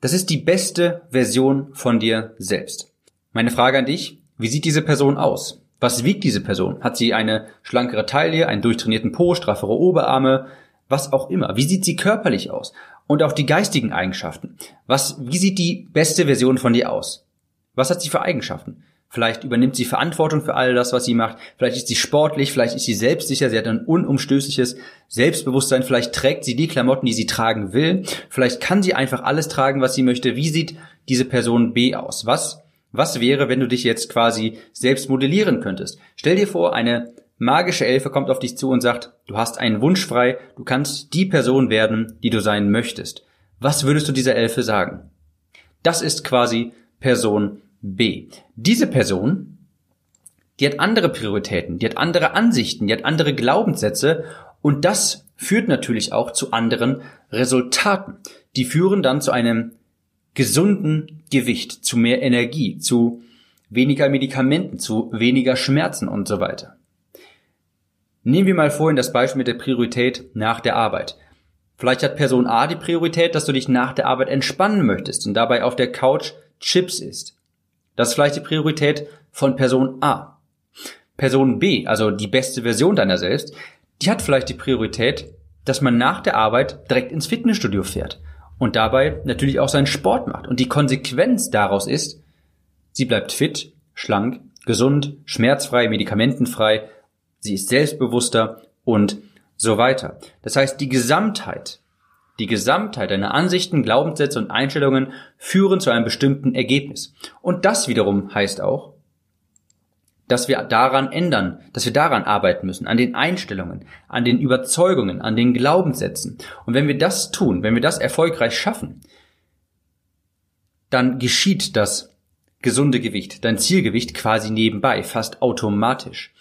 das 0.00 0.12
ist 0.12 0.30
die 0.30 0.36
beste 0.36 1.02
Version 1.10 1.68
von 1.72 1.98
dir 1.98 2.34
selbst. 2.38 2.92
Meine 3.32 3.50
Frage 3.50 3.78
an 3.78 3.86
dich, 3.86 4.18
wie 4.38 4.48
sieht 4.48 4.64
diese 4.64 4.82
Person 4.82 5.16
aus? 5.16 5.62
Was 5.80 6.04
wiegt 6.04 6.24
diese 6.24 6.40
Person? 6.40 6.82
Hat 6.82 6.96
sie 6.96 7.14
eine 7.14 7.46
schlankere 7.62 8.06
Taille, 8.06 8.48
einen 8.48 8.62
durchtrainierten 8.62 9.12
Po, 9.12 9.34
straffere 9.34 9.72
Oberarme, 9.72 10.46
was 10.88 11.12
auch 11.12 11.30
immer? 11.30 11.56
Wie 11.56 11.64
sieht 11.64 11.84
sie 11.84 11.96
körperlich 11.96 12.50
aus? 12.50 12.72
Und 13.06 13.22
auch 13.22 13.32
die 13.32 13.46
geistigen 13.46 13.92
Eigenschaften. 13.92 14.56
Was, 14.86 15.16
wie 15.20 15.38
sieht 15.38 15.58
die 15.58 15.88
beste 15.92 16.26
Version 16.26 16.58
von 16.58 16.72
dir 16.72 16.90
aus? 16.90 17.26
Was 17.74 17.90
hat 17.90 18.02
sie 18.02 18.08
für 18.08 18.22
Eigenschaften? 18.22 18.82
Vielleicht 19.10 19.42
übernimmt 19.42 19.74
sie 19.74 19.86
Verantwortung 19.86 20.42
für 20.42 20.54
all 20.54 20.74
das, 20.74 20.92
was 20.92 21.06
sie 21.06 21.14
macht. 21.14 21.38
Vielleicht 21.56 21.78
ist 21.78 21.88
sie 21.88 21.96
sportlich, 21.96 22.52
vielleicht 22.52 22.76
ist 22.76 22.84
sie 22.84 22.94
selbstsicher, 22.94 23.48
sie 23.48 23.56
hat 23.56 23.66
ein 23.66 23.84
unumstößliches 23.84 24.76
Selbstbewusstsein. 25.08 25.82
Vielleicht 25.82 26.14
trägt 26.14 26.44
sie 26.44 26.56
die 26.56 26.68
Klamotten, 26.68 27.06
die 27.06 27.14
sie 27.14 27.24
tragen 27.24 27.72
will. 27.72 28.02
Vielleicht 28.28 28.60
kann 28.60 28.82
sie 28.82 28.94
einfach 28.94 29.22
alles 29.22 29.48
tragen, 29.48 29.80
was 29.80 29.94
sie 29.94 30.02
möchte. 30.02 30.36
Wie 30.36 30.50
sieht 30.50 30.76
diese 31.08 31.24
Person 31.24 31.72
B 31.72 31.94
aus? 31.94 32.26
Was, 32.26 32.62
was 32.92 33.18
wäre, 33.18 33.48
wenn 33.48 33.60
du 33.60 33.66
dich 33.66 33.82
jetzt 33.82 34.10
quasi 34.10 34.58
selbst 34.74 35.08
modellieren 35.08 35.60
könntest? 35.60 35.98
Stell 36.14 36.36
dir 36.36 36.46
vor, 36.46 36.74
eine 36.74 37.14
magische 37.38 37.86
Elfe 37.86 38.10
kommt 38.10 38.28
auf 38.28 38.40
dich 38.40 38.58
zu 38.58 38.68
und 38.68 38.82
sagt, 38.82 39.12
du 39.26 39.38
hast 39.38 39.58
einen 39.58 39.80
Wunsch 39.80 40.04
frei, 40.04 40.36
du 40.56 40.64
kannst 40.64 41.14
die 41.14 41.24
Person 41.24 41.70
werden, 41.70 42.18
die 42.22 42.30
du 42.30 42.40
sein 42.40 42.70
möchtest. 42.70 43.24
Was 43.58 43.84
würdest 43.84 44.06
du 44.06 44.12
dieser 44.12 44.34
Elfe 44.34 44.62
sagen? 44.62 45.10
Das 45.82 46.02
ist 46.02 46.24
quasi 46.24 46.72
Person 47.00 47.62
B. 47.80 48.28
Diese 48.56 48.86
Person, 48.86 49.58
die 50.60 50.66
hat 50.66 50.80
andere 50.80 51.08
Prioritäten, 51.08 51.78
die 51.78 51.86
hat 51.86 51.96
andere 51.96 52.32
Ansichten, 52.32 52.86
die 52.86 52.92
hat 52.92 53.04
andere 53.04 53.34
Glaubenssätze 53.34 54.24
und 54.60 54.84
das 54.84 55.26
führt 55.36 55.68
natürlich 55.68 56.12
auch 56.12 56.32
zu 56.32 56.50
anderen 56.52 57.02
Resultaten. 57.30 58.16
Die 58.56 58.64
führen 58.64 59.02
dann 59.02 59.20
zu 59.20 59.30
einem 59.30 59.72
gesunden 60.34 61.22
Gewicht, 61.30 61.84
zu 61.84 61.96
mehr 61.96 62.22
Energie, 62.22 62.78
zu 62.78 63.22
weniger 63.70 64.08
Medikamenten, 64.08 64.78
zu 64.78 65.10
weniger 65.12 65.56
Schmerzen 65.56 66.08
und 66.08 66.26
so 66.26 66.40
weiter. 66.40 66.76
Nehmen 68.24 68.46
wir 68.46 68.54
mal 68.54 68.70
vorhin 68.70 68.96
das 68.96 69.12
Beispiel 69.12 69.38
mit 69.38 69.48
der 69.48 69.54
Priorität 69.54 70.34
nach 70.34 70.60
der 70.60 70.76
Arbeit. 70.76 71.16
Vielleicht 71.76 72.02
hat 72.02 72.16
Person 72.16 72.46
A 72.48 72.66
die 72.66 72.76
Priorität, 72.76 73.34
dass 73.34 73.44
du 73.44 73.52
dich 73.52 73.68
nach 73.68 73.92
der 73.92 74.06
Arbeit 74.06 74.28
entspannen 74.28 74.84
möchtest 74.84 75.26
und 75.26 75.34
dabei 75.34 75.62
auf 75.62 75.76
der 75.76 75.92
Couch 75.92 76.32
Chips 76.58 76.98
isst. 76.98 77.37
Das 77.98 78.10
ist 78.10 78.14
vielleicht 78.14 78.36
die 78.36 78.40
Priorität 78.40 79.08
von 79.32 79.56
Person 79.56 79.96
A. 80.02 80.38
Person 81.16 81.58
B, 81.58 81.84
also 81.84 82.12
die 82.12 82.28
beste 82.28 82.62
Version 82.62 82.94
deiner 82.94 83.18
selbst, 83.18 83.52
die 84.00 84.08
hat 84.08 84.22
vielleicht 84.22 84.48
die 84.48 84.54
Priorität, 84.54 85.34
dass 85.64 85.80
man 85.80 85.98
nach 85.98 86.20
der 86.20 86.36
Arbeit 86.36 86.88
direkt 86.88 87.10
ins 87.10 87.26
Fitnessstudio 87.26 87.82
fährt 87.82 88.20
und 88.56 88.76
dabei 88.76 89.20
natürlich 89.24 89.58
auch 89.58 89.68
seinen 89.68 89.88
Sport 89.88 90.28
macht. 90.28 90.46
Und 90.46 90.60
die 90.60 90.68
Konsequenz 90.68 91.50
daraus 91.50 91.88
ist, 91.88 92.22
sie 92.92 93.04
bleibt 93.04 93.32
fit, 93.32 93.72
schlank, 93.94 94.42
gesund, 94.64 95.16
schmerzfrei, 95.24 95.88
medikamentenfrei, 95.88 96.88
sie 97.40 97.54
ist 97.54 97.68
selbstbewusster 97.68 98.62
und 98.84 99.18
so 99.56 99.76
weiter. 99.76 100.20
Das 100.42 100.54
heißt, 100.54 100.80
die 100.80 100.88
Gesamtheit 100.88 101.80
die 102.38 102.46
Gesamtheit 102.46 103.10
deiner 103.10 103.34
Ansichten, 103.34 103.82
Glaubenssätze 103.82 104.38
und 104.38 104.50
Einstellungen 104.50 105.12
führen 105.36 105.80
zu 105.80 105.90
einem 105.90 106.04
bestimmten 106.04 106.54
Ergebnis. 106.54 107.14
Und 107.42 107.64
das 107.64 107.88
wiederum 107.88 108.34
heißt 108.34 108.60
auch, 108.60 108.94
dass 110.28 110.46
wir 110.46 110.62
daran 110.62 111.10
ändern, 111.10 111.60
dass 111.72 111.86
wir 111.86 111.92
daran 111.92 112.24
arbeiten 112.24 112.66
müssen, 112.66 112.86
an 112.86 112.98
den 112.98 113.14
Einstellungen, 113.14 113.86
an 114.08 114.24
den 114.24 114.38
Überzeugungen, 114.38 115.22
an 115.22 115.36
den 115.36 115.54
Glaubenssätzen. 115.54 116.38
Und 116.66 116.74
wenn 116.74 116.86
wir 116.86 116.98
das 116.98 117.30
tun, 117.30 117.62
wenn 117.62 117.74
wir 117.74 117.80
das 117.80 117.98
erfolgreich 117.98 118.56
schaffen, 118.56 119.00
dann 120.90 121.18
geschieht 121.18 121.76
das 121.76 122.14
gesunde 122.60 123.00
Gewicht, 123.00 123.44
dein 123.44 123.58
Zielgewicht 123.58 124.14
quasi 124.14 124.50
nebenbei, 124.50 125.02
fast 125.02 125.42
automatisch. 125.42 126.34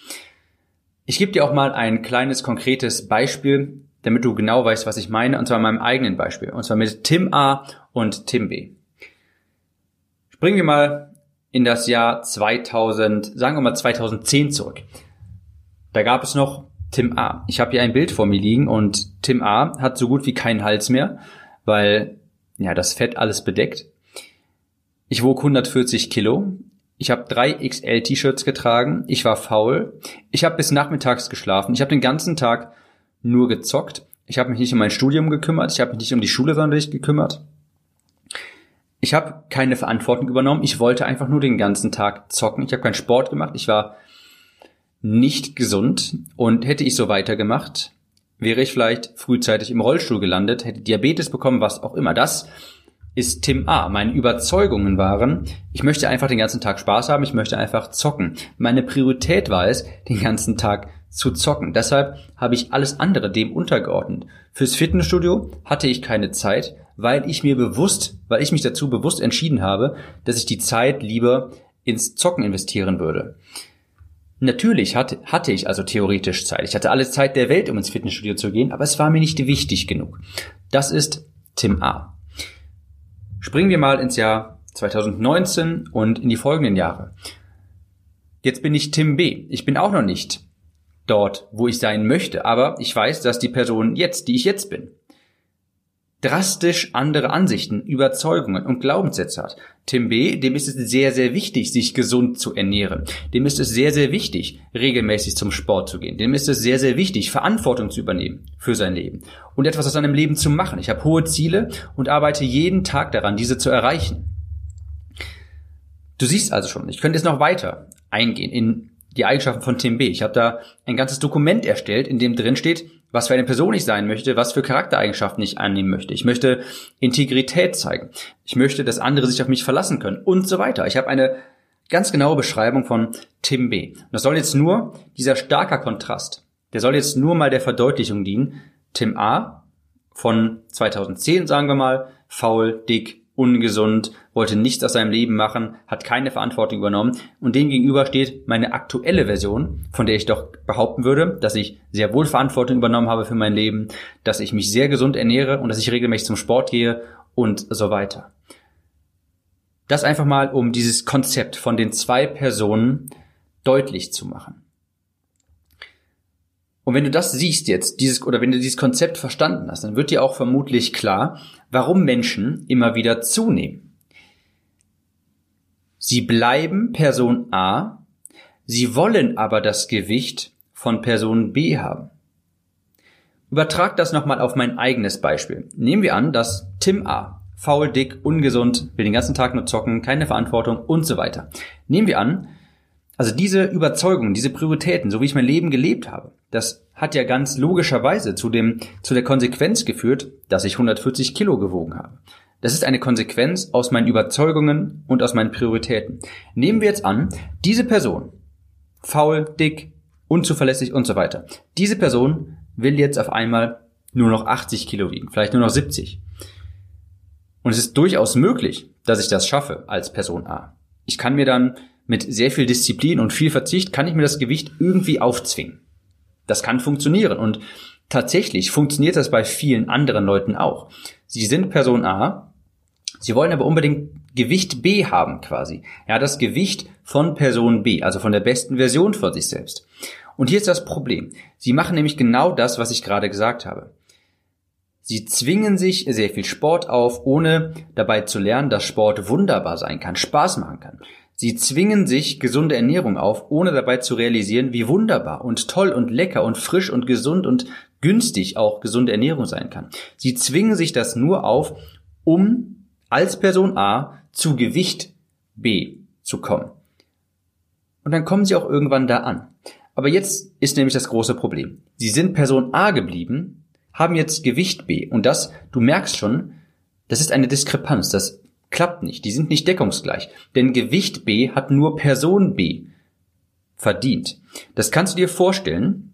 Ich 1.06 1.18
gebe 1.18 1.32
dir 1.32 1.46
auch 1.46 1.54
mal 1.54 1.72
ein 1.72 2.02
kleines 2.02 2.44
konkretes 2.44 3.08
Beispiel, 3.08 3.87
damit 4.08 4.24
du 4.24 4.34
genau 4.34 4.64
weißt, 4.64 4.88
was 4.88 4.98
ich 4.98 5.10
meine, 5.10 5.38
und 5.38 5.48
zwar 5.48 5.58
in 5.58 5.64
meinem 5.64 5.82
eigenen 5.82 6.16
Beispiel, 6.16 6.50
und 6.50 6.64
zwar 6.64 6.78
mit 6.78 7.04
Tim 7.04 7.34
A 7.34 7.66
und 7.92 8.26
Tim 8.26 8.48
B. 8.48 8.72
Springen 10.30 10.56
wir 10.56 10.64
mal 10.64 11.14
in 11.52 11.66
das 11.66 11.88
Jahr 11.88 12.22
2000, 12.22 13.38
sagen 13.38 13.58
wir 13.58 13.62
mal 13.62 13.76
2010 13.76 14.52
zurück. 14.52 14.82
Da 15.92 16.04
gab 16.04 16.24
es 16.24 16.36
noch 16.36 16.68
Tim 16.92 17.18
A. 17.18 17.44
Ich 17.48 17.60
habe 17.60 17.72
hier 17.72 17.82
ein 17.82 17.92
Bild 17.92 18.12
vor 18.12 18.26
mir 18.26 18.40
liegen 18.40 18.70
und 18.70 19.22
Tim 19.22 19.44
A 19.44 19.78
hat 19.80 19.98
so 19.98 20.08
gut 20.08 20.26
wie 20.26 20.34
keinen 20.34 20.64
Hals 20.64 20.90
mehr, 20.90 21.20
weil 21.66 22.18
ja 22.58 22.74
das 22.74 22.94
Fett 22.94 23.18
alles 23.18 23.44
bedeckt. 23.44 23.88
Ich 25.10 25.22
wog 25.22 25.40
140 25.40 26.10
Kilo. 26.10 26.54
Ich 26.98 27.12
habe 27.12 27.26
drei 27.28 27.54
XL-T-Shirts 27.54 28.46
getragen. 28.46 29.04
Ich 29.08 29.26
war 29.26 29.36
faul. 29.36 30.00
Ich 30.32 30.46
habe 30.46 30.56
bis 30.56 30.72
nachmittags 30.72 31.30
geschlafen. 31.30 31.74
Ich 31.74 31.82
habe 31.82 31.90
den 31.90 32.02
ganzen 32.02 32.38
Tag 32.38 32.74
nur 33.22 33.48
gezockt. 33.48 34.06
Ich 34.26 34.38
habe 34.38 34.50
mich 34.50 34.60
nicht 34.60 34.74
um 34.74 34.80
mein 34.80 34.92
Studium 34.92 35.30
gekümmert, 35.30 35.72
ich 35.72 35.80
habe 35.80 35.92
mich 35.92 36.00
nicht 36.00 36.14
um 36.14 36.22
die 36.22 36.28
Schule 36.28 36.54
sonderlich 36.54 36.92
gekümmert. 36.92 37.42
Ich 39.00 39.14
habe 39.14 39.44
keine 39.50 39.76
Verantwortung 39.76 40.28
übernommen, 40.28 40.64
ich 40.64 40.80
wollte 40.80 41.06
einfach 41.06 41.28
nur 41.28 41.40
den 41.40 41.58
ganzen 41.58 41.92
Tag 41.92 42.32
zocken. 42.34 42.66
Ich 42.66 42.74
habe 42.74 42.82
keinen 42.82 42.94
Sport 42.94 43.30
gemacht, 43.30 43.52
ich 43.54 43.68
war 43.68 43.96
nicht 45.02 45.56
gesund 45.56 46.18
und 46.36 46.66
hätte 46.66 46.84
ich 46.84 46.96
so 46.96 47.08
weitergemacht, 47.08 47.92
wäre 48.40 48.62
ich 48.62 48.74
vielleicht 48.74 49.14
frühzeitig 49.16 49.72
im 49.72 49.82
Rollstuhl 49.82 50.20
gelandet, 50.20 50.66
hätte 50.66 50.82
Diabetes 50.82 51.30
bekommen, 51.30 51.62
was 51.62 51.82
auch 51.84 51.94
immer. 51.94 52.14
Das 52.14 52.50
ist 53.16 53.42
Tim 53.42 53.68
A. 53.68 53.90
Meine 53.90 54.14
Überzeugungen 54.14 54.98
waren, 54.98 55.46
ich 55.74 55.84
möchte 55.84 56.10
einfach 56.10 56.28
den 56.28 56.38
ganzen 56.38 56.62
Tag 56.62 56.80
Spaß 56.80 57.10
haben, 57.10 57.24
ich 57.24 57.34
möchte 57.34 57.58
einfach 57.58 57.90
zocken. 57.92 58.36
Meine 58.58 58.84
Priorität 58.84 59.50
war 59.50 59.68
es, 59.68 59.86
den 60.08 60.20
ganzen 60.20 60.58
Tag 60.58 60.90
zu 61.18 61.32
zocken. 61.32 61.74
Deshalb 61.74 62.16
habe 62.36 62.54
ich 62.54 62.72
alles 62.72 63.00
andere 63.00 63.32
dem 63.32 63.52
untergeordnet. 63.52 64.26
Fürs 64.54 64.76
Fitnessstudio 64.76 65.52
hatte 65.66 65.88
ich 65.88 66.02
keine 66.02 66.32
Zeit, 66.32 66.76
weil 66.96 67.28
ich 67.30 67.44
mir 67.44 67.56
bewusst, 67.56 68.20
weil 68.28 68.42
ich 68.42 68.52
mich 68.52 68.62
dazu 68.62 68.90
bewusst 68.90 69.20
entschieden 69.20 69.62
habe, 69.62 69.96
dass 70.26 70.38
ich 70.38 70.46
die 70.46 70.60
Zeit 70.60 71.02
lieber 71.02 71.52
ins 71.84 72.16
Zocken 72.16 72.44
investieren 72.44 73.00
würde. 73.00 73.36
Natürlich 74.40 74.96
hatte, 74.96 75.18
hatte 75.26 75.52
ich 75.52 75.68
also 75.68 75.82
theoretisch 75.82 76.46
Zeit. 76.46 76.64
Ich 76.64 76.76
hatte 76.76 76.92
alle 76.92 77.10
Zeit 77.10 77.36
der 77.36 77.50
Welt, 77.50 77.70
um 77.70 77.78
ins 77.78 77.90
Fitnessstudio 77.90 78.36
zu 78.36 78.52
gehen, 78.52 78.72
aber 78.72 78.84
es 78.84 79.00
war 79.00 79.10
mir 79.10 79.20
nicht 79.20 79.40
wichtig 79.40 79.88
genug. 79.88 80.20
Das 80.70 80.92
ist 80.92 81.26
Tim 81.56 81.82
A. 81.82 82.16
Springen 83.40 83.70
wir 83.70 83.80
mal 83.80 84.00
ins 84.00 84.18
Jahr 84.18 84.60
2019 84.76 85.88
und 85.92 86.20
in 86.20 86.30
die 86.30 86.36
folgenden 86.36 86.76
Jahre. 86.76 87.16
Jetzt 88.44 88.62
bin 88.62 88.76
ich 88.76 88.92
Tim 88.92 89.16
B. 89.18 89.48
Ich 89.50 89.66
bin 89.66 89.78
auch 89.78 89.92
noch 89.92 90.04
nicht 90.04 90.48
dort, 91.08 91.48
wo 91.52 91.68
ich 91.68 91.80
sein 91.80 92.06
möchte, 92.06 92.46
aber 92.46 92.76
ich 92.80 92.96
weiß, 92.96 93.22
dass 93.22 93.40
die 93.40 93.50
Person 93.50 93.96
jetzt, 93.96 94.28
die 94.28 94.36
ich 94.36 94.44
jetzt 94.44 94.70
bin, 94.70 94.92
drastisch 96.22 96.90
andere 96.94 97.30
Ansichten, 97.30 97.82
Überzeugungen 97.82 98.66
und 98.66 98.80
Glaubenssätze 98.80 99.44
hat. 99.44 99.56
Tim 99.86 100.10
B., 100.10 100.38
dem 100.38 100.56
ist 100.56 100.68
es 100.68 100.76
sehr, 100.90 101.12
sehr 101.12 101.34
wichtig, 101.34 101.72
sich 101.72 101.94
gesund 101.94 102.40
zu 102.40 102.56
ernähren. 102.56 103.04
Dem 103.34 103.46
ist 103.46 103.60
es 103.60 103.70
sehr, 103.70 103.94
sehr 103.94 104.12
wichtig, 104.12 104.60
regelmäßig 104.74 105.38
zum 105.38 105.52
Sport 105.52 105.90
zu 105.90 106.00
gehen. 106.00 106.18
Dem 106.18 106.34
ist 106.34 106.50
es 106.50 106.60
sehr, 106.60 106.80
sehr 106.80 106.98
wichtig, 106.98 107.32
Verantwortung 107.32 107.92
zu 107.92 108.00
übernehmen 108.00 108.46
für 108.58 108.76
sein 108.76 108.96
Leben 108.96 109.22
und 109.56 109.66
etwas 109.66 109.86
aus 109.86 109.94
seinem 109.94 110.14
Leben 110.14 110.36
zu 110.36 110.50
machen. 110.50 110.80
Ich 110.80 110.90
habe 110.90 111.04
hohe 111.04 111.24
Ziele 111.24 111.70
und 111.96 112.10
arbeite 112.10 112.44
jeden 112.44 112.84
Tag 112.84 113.12
daran, 113.12 113.38
diese 113.38 113.58
zu 113.58 113.70
erreichen. 113.70 114.26
Du 116.18 116.26
siehst 116.26 116.52
also 116.52 116.68
schon, 116.68 116.90
ich 116.90 117.00
könnte 117.00 117.18
jetzt 117.18 117.26
noch 117.26 117.40
weiter 117.40 117.90
eingehen 118.10 118.52
in 118.52 118.90
die 119.18 119.26
Eigenschaften 119.26 119.62
von 119.62 119.78
Tim 119.78 119.98
B. 119.98 120.08
Ich 120.08 120.22
habe 120.22 120.34
da 120.34 120.60
ein 120.86 120.96
ganzes 120.96 121.20
Dokument 121.20 121.66
erstellt, 121.66 122.08
in 122.08 122.20
dem 122.20 122.36
drin 122.36 122.56
steht, 122.56 122.90
was 123.12 123.28
für 123.28 123.34
eine 123.34 123.44
Person 123.44 123.74
ich 123.74 123.86
sein 123.86 124.08
möchte, 124.08 124.36
was 124.36 124.54
für 124.54 124.62
Charaktereigenschaften 124.62 125.44
ich 125.44 125.58
annehmen 125.58 125.90
möchte. 125.90 126.14
Ich 126.14 126.26
möchte 126.26 126.62
Integrität 127.00 127.76
zeigen. 127.76 128.10
Ich 128.46 128.56
möchte, 128.56 128.84
dass 128.84 129.00
andere 129.00 129.28
sich 129.28 129.42
auf 129.42 129.48
mich 129.48 129.64
verlassen 129.64 130.00
können 130.00 130.22
und 130.24 130.48
so 130.48 130.60
weiter. 130.60 130.86
Ich 130.88 130.98
habe 130.98 131.08
eine 131.08 131.38
ganz 131.90 132.12
genaue 132.12 132.36
Beschreibung 132.36 132.86
von 132.86 133.10
Tim 133.42 133.70
B. 133.70 133.94
Und 133.94 134.08
das 134.12 134.24
soll 134.24 134.36
jetzt 134.36 134.56
nur 134.56 134.94
dieser 135.18 135.36
starker 135.36 135.78
Kontrast, 135.78 136.46
der 136.74 136.82
soll 136.82 136.96
jetzt 136.96 137.16
nur 137.16 137.34
mal 137.34 137.50
der 137.50 137.62
Verdeutlichung 137.62 138.24
dienen. 138.24 138.62
Tim 138.94 139.18
A 139.18 139.64
von 140.12 140.62
2010, 140.70 141.48
sagen 141.48 141.68
wir 141.68 141.76
mal, 141.76 142.12
faul, 142.28 142.84
dick, 142.90 143.22
ungesund, 143.38 144.12
wollte 144.34 144.56
nichts 144.56 144.84
aus 144.84 144.94
seinem 144.94 145.12
Leben 145.12 145.36
machen, 145.36 145.76
hat 145.86 146.04
keine 146.04 146.32
Verantwortung 146.32 146.80
übernommen 146.80 147.18
und 147.40 147.56
dem 147.56 147.70
gegenüber 147.70 148.06
steht 148.08 148.48
meine 148.48 148.74
aktuelle 148.74 149.28
Version, 149.28 149.86
von 149.94 150.08
der 150.08 150.16
ich 150.16 150.26
doch 150.26 150.48
behaupten 150.66 151.04
würde, 151.04 151.38
dass 151.40 151.56
ich 151.56 151.80
sehr 151.92 152.14
wohl 152.14 152.26
Verantwortung 152.26 152.78
übernommen 152.78 153.10
habe 153.10 153.26
für 153.26 153.36
mein 153.36 153.54
Leben, 153.54 153.90
dass 154.24 154.40
ich 154.40 154.54
mich 154.54 154.72
sehr 154.72 154.90
gesund 154.90 155.16
ernähre 155.16 155.60
und 155.60 155.70
dass 155.70 155.78
ich 155.78 155.92
regelmäßig 155.92 156.26
zum 156.26 156.36
Sport 156.36 156.72
gehe 156.72 157.04
und 157.36 157.68
so 157.70 157.92
weiter. 157.92 158.32
Das 159.88 160.04
einfach 160.04 160.26
mal, 160.26 160.50
um 160.50 160.72
dieses 160.72 161.06
Konzept 161.06 161.56
von 161.56 161.78
den 161.78 161.94
zwei 161.94 162.26
Personen 162.26 163.12
deutlich 163.64 164.12
zu 164.12 164.26
machen. 164.26 164.67
Und 166.88 166.94
wenn 166.94 167.04
du 167.04 167.12
das 167.12 167.34
siehst 167.34 167.68
jetzt, 167.68 168.00
dieses, 168.00 168.26
oder 168.26 168.40
wenn 168.40 168.52
du 168.52 168.60
dieses 168.60 168.78
Konzept 168.78 169.18
verstanden 169.18 169.70
hast, 169.70 169.84
dann 169.84 169.98
wird 169.98 170.10
dir 170.10 170.24
auch 170.24 170.36
vermutlich 170.38 170.94
klar, 170.94 171.38
warum 171.70 172.04
Menschen 172.04 172.64
immer 172.70 172.96
wieder 172.96 173.20
zunehmen. 173.20 173.92
Sie 175.98 176.22
bleiben 176.22 176.94
Person 176.94 177.48
A, 177.52 178.06
sie 178.66 178.96
wollen 178.96 179.38
aber 179.38 179.60
das 179.60 179.90
Gewicht 179.90 180.54
von 180.72 181.02
Person 181.02 181.52
B 181.52 181.78
haben. 181.78 182.10
Übertrag 183.52 183.98
das 183.98 184.14
nochmal 184.14 184.40
auf 184.40 184.56
mein 184.56 184.80
eigenes 184.80 185.20
Beispiel. 185.20 185.68
Nehmen 185.76 186.04
wir 186.04 186.16
an, 186.16 186.32
dass 186.32 186.70
Tim 186.80 187.06
A. 187.06 187.42
faul, 187.58 187.92
dick, 187.92 188.20
ungesund, 188.24 188.92
will 188.96 189.04
den 189.04 189.12
ganzen 189.12 189.36
Tag 189.36 189.54
nur 189.56 189.66
zocken, 189.66 190.02
keine 190.02 190.26
Verantwortung 190.26 190.78
und 190.78 191.04
so 191.04 191.18
weiter. 191.18 191.50
Nehmen 191.90 192.08
wir 192.08 192.18
an, 192.18 192.48
also 193.18 193.36
diese 193.36 193.66
Überzeugung, 193.66 194.34
diese 194.34 194.52
Prioritäten, 194.52 195.10
so 195.10 195.22
wie 195.22 195.26
ich 195.26 195.36
mein 195.36 195.46
Leben 195.46 195.72
gelebt 195.72 196.10
habe, 196.10 196.32
das 196.52 196.86
hat 196.94 197.16
ja 197.16 197.24
ganz 197.24 197.58
logischerweise 197.58 198.36
zu 198.36 198.50
dem, 198.50 198.80
zu 199.02 199.14
der 199.14 199.24
Konsequenz 199.24 199.86
geführt, 199.86 200.32
dass 200.50 200.64
ich 200.64 200.74
140 200.74 201.34
Kilo 201.34 201.58
gewogen 201.58 201.96
habe. 201.96 202.20
Das 202.62 202.74
ist 202.74 202.84
eine 202.84 203.00
Konsequenz 203.00 203.70
aus 203.72 203.92
meinen 203.92 204.08
Überzeugungen 204.08 205.04
und 205.08 205.22
aus 205.22 205.34
meinen 205.34 205.52
Prioritäten. 205.52 206.20
Nehmen 206.56 206.82
wir 206.82 206.88
jetzt 206.88 207.06
an, 207.06 207.30
diese 207.66 207.84
Person, 207.84 208.32
faul, 209.02 209.46
dick, 209.60 209.92
unzuverlässig 210.28 210.94
und 210.94 211.06
so 211.06 211.16
weiter. 211.16 211.46
Diese 211.78 211.96
Person 211.96 212.58
will 212.76 213.00
jetzt 213.00 213.20
auf 213.20 213.32
einmal 213.32 213.82
nur 214.14 214.30
noch 214.30 214.46
80 214.46 214.88
Kilo 214.88 215.12
wiegen, 215.12 215.30
vielleicht 215.30 215.54
nur 215.54 215.62
noch 215.62 215.70
70. 215.70 216.20
Und 217.64 217.72
es 217.72 217.78
ist 217.78 217.98
durchaus 217.98 218.36
möglich, 218.36 218.90
dass 219.06 219.20
ich 219.20 219.28
das 219.28 219.48
schaffe 219.48 219.84
als 219.88 220.14
Person 220.14 220.48
A. 220.48 220.74
Ich 221.06 221.18
kann 221.18 221.36
mir 221.36 221.46
dann 221.46 221.76
mit 222.08 222.26
sehr 222.28 222.52
viel 222.52 222.66
Disziplin 222.66 223.20
und 223.20 223.34
viel 223.34 223.52
Verzicht, 223.52 223.94
kann 223.94 224.08
ich 224.08 224.16
mir 224.16 224.24
das 224.24 224.40
Gewicht 224.40 224.72
irgendwie 224.80 225.22
aufzwingen. 225.22 225.82
Das 226.48 226.64
kann 226.64 226.80
funktionieren 226.80 227.38
und 227.38 227.60
tatsächlich 228.10 228.72
funktioniert 228.72 229.18
das 229.18 229.30
bei 229.30 229.44
vielen 229.44 229.90
anderen 229.90 230.26
Leuten 230.26 230.56
auch. 230.56 230.90
Sie 231.28 231.46
sind 231.46 231.70
Person 231.70 232.06
A, 232.06 232.54
sie 233.20 233.36
wollen 233.36 233.52
aber 233.52 233.66
unbedingt 233.66 234.12
Gewicht 234.34 234.82
B 234.82 235.06
haben 235.06 235.42
quasi. 235.42 235.84
Ja, 236.08 236.20
das 236.20 236.38
Gewicht 236.38 236.88
von 237.04 237.36
Person 237.36 237.84
B, 237.84 238.04
also 238.04 238.20
von 238.20 238.32
der 238.32 238.40
besten 238.40 238.78
Version 238.78 239.14
von 239.14 239.34
sich 239.34 239.48
selbst. 239.48 239.86
Und 240.38 240.50
hier 240.50 240.60
ist 240.60 240.68
das 240.68 240.86
Problem. 240.86 241.32
Sie 241.58 241.74
machen 241.74 241.96
nämlich 241.96 242.16
genau 242.16 242.52
das, 242.52 242.78
was 242.78 242.92
ich 242.92 243.04
gerade 243.04 243.30
gesagt 243.30 243.66
habe. 243.66 243.92
Sie 245.02 245.26
zwingen 245.26 245.78
sich 245.78 246.06
sehr 246.08 246.30
viel 246.30 246.44
Sport 246.44 246.90
auf, 246.90 247.26
ohne 247.26 247.74
dabei 247.96 248.22
zu 248.22 248.40
lernen, 248.40 248.70
dass 248.70 248.84
Sport 248.84 249.30
wunderbar 249.30 249.78
sein 249.78 250.00
kann, 250.00 250.16
Spaß 250.16 250.58
machen 250.58 250.80
kann. 250.80 251.00
Sie 251.40 251.56
zwingen 251.56 252.08
sich 252.08 252.40
gesunde 252.40 252.76
Ernährung 252.76 253.16
auf, 253.16 253.52
ohne 253.52 253.72
dabei 253.72 253.98
zu 253.98 254.16
realisieren, 254.16 254.74
wie 254.74 254.88
wunderbar 254.88 255.46
und 255.46 255.68
toll 255.68 255.90
und 255.90 256.10
lecker 256.10 256.44
und 256.44 256.58
frisch 256.58 256.90
und 256.90 257.06
gesund 257.06 257.46
und 257.46 257.68
günstig 258.02 258.58
auch 258.58 258.80
gesunde 258.82 259.12
Ernährung 259.12 259.46
sein 259.46 259.70
kann. 259.70 259.92
Sie 260.18 260.34
zwingen 260.34 260.76
sich 260.76 260.94
das 260.94 261.16
nur 261.16 261.44
auf, 261.44 261.80
um 262.24 262.88
als 263.10 263.40
Person 263.40 263.78
A 263.78 264.24
zu 264.32 264.56
Gewicht 264.56 265.14
B 265.56 265.98
zu 266.24 266.42
kommen. 266.42 266.72
Und 268.04 268.14
dann 268.14 268.26
kommen 268.26 268.46
sie 268.46 268.56
auch 268.56 268.68
irgendwann 268.68 269.06
da 269.06 269.18
an. 269.18 269.48
Aber 269.94 270.08
jetzt 270.08 270.52
ist 270.60 270.76
nämlich 270.76 270.96
das 270.96 271.08
große 271.08 271.36
Problem. 271.36 271.84
Sie 271.98 272.10
sind 272.10 272.34
Person 272.34 272.74
A 272.74 272.90
geblieben, 272.90 273.64
haben 273.94 274.16
jetzt 274.16 274.44
Gewicht 274.44 274.88
B. 274.88 275.08
Und 275.08 275.28
das, 275.28 275.52
du 275.72 275.82
merkst 275.82 276.18
schon, 276.18 276.54
das 277.10 277.22
ist 277.22 277.32
eine 277.32 277.48
Diskrepanz. 277.48 278.10
Das 278.10 278.40
klappt 278.70 279.04
nicht. 279.04 279.26
Die 279.26 279.32
sind 279.32 279.50
nicht 279.50 279.68
deckungsgleich. 279.68 280.30
Denn 280.56 280.74
Gewicht 280.74 281.26
B 281.26 281.52
hat 281.52 281.72
nur 281.72 281.96
Person 281.96 282.56
B 282.56 282.84
verdient. 283.76 284.40
Das 284.76 284.92
kannst 284.92 285.14
du 285.14 285.18
dir 285.18 285.30
vorstellen, 285.30 286.14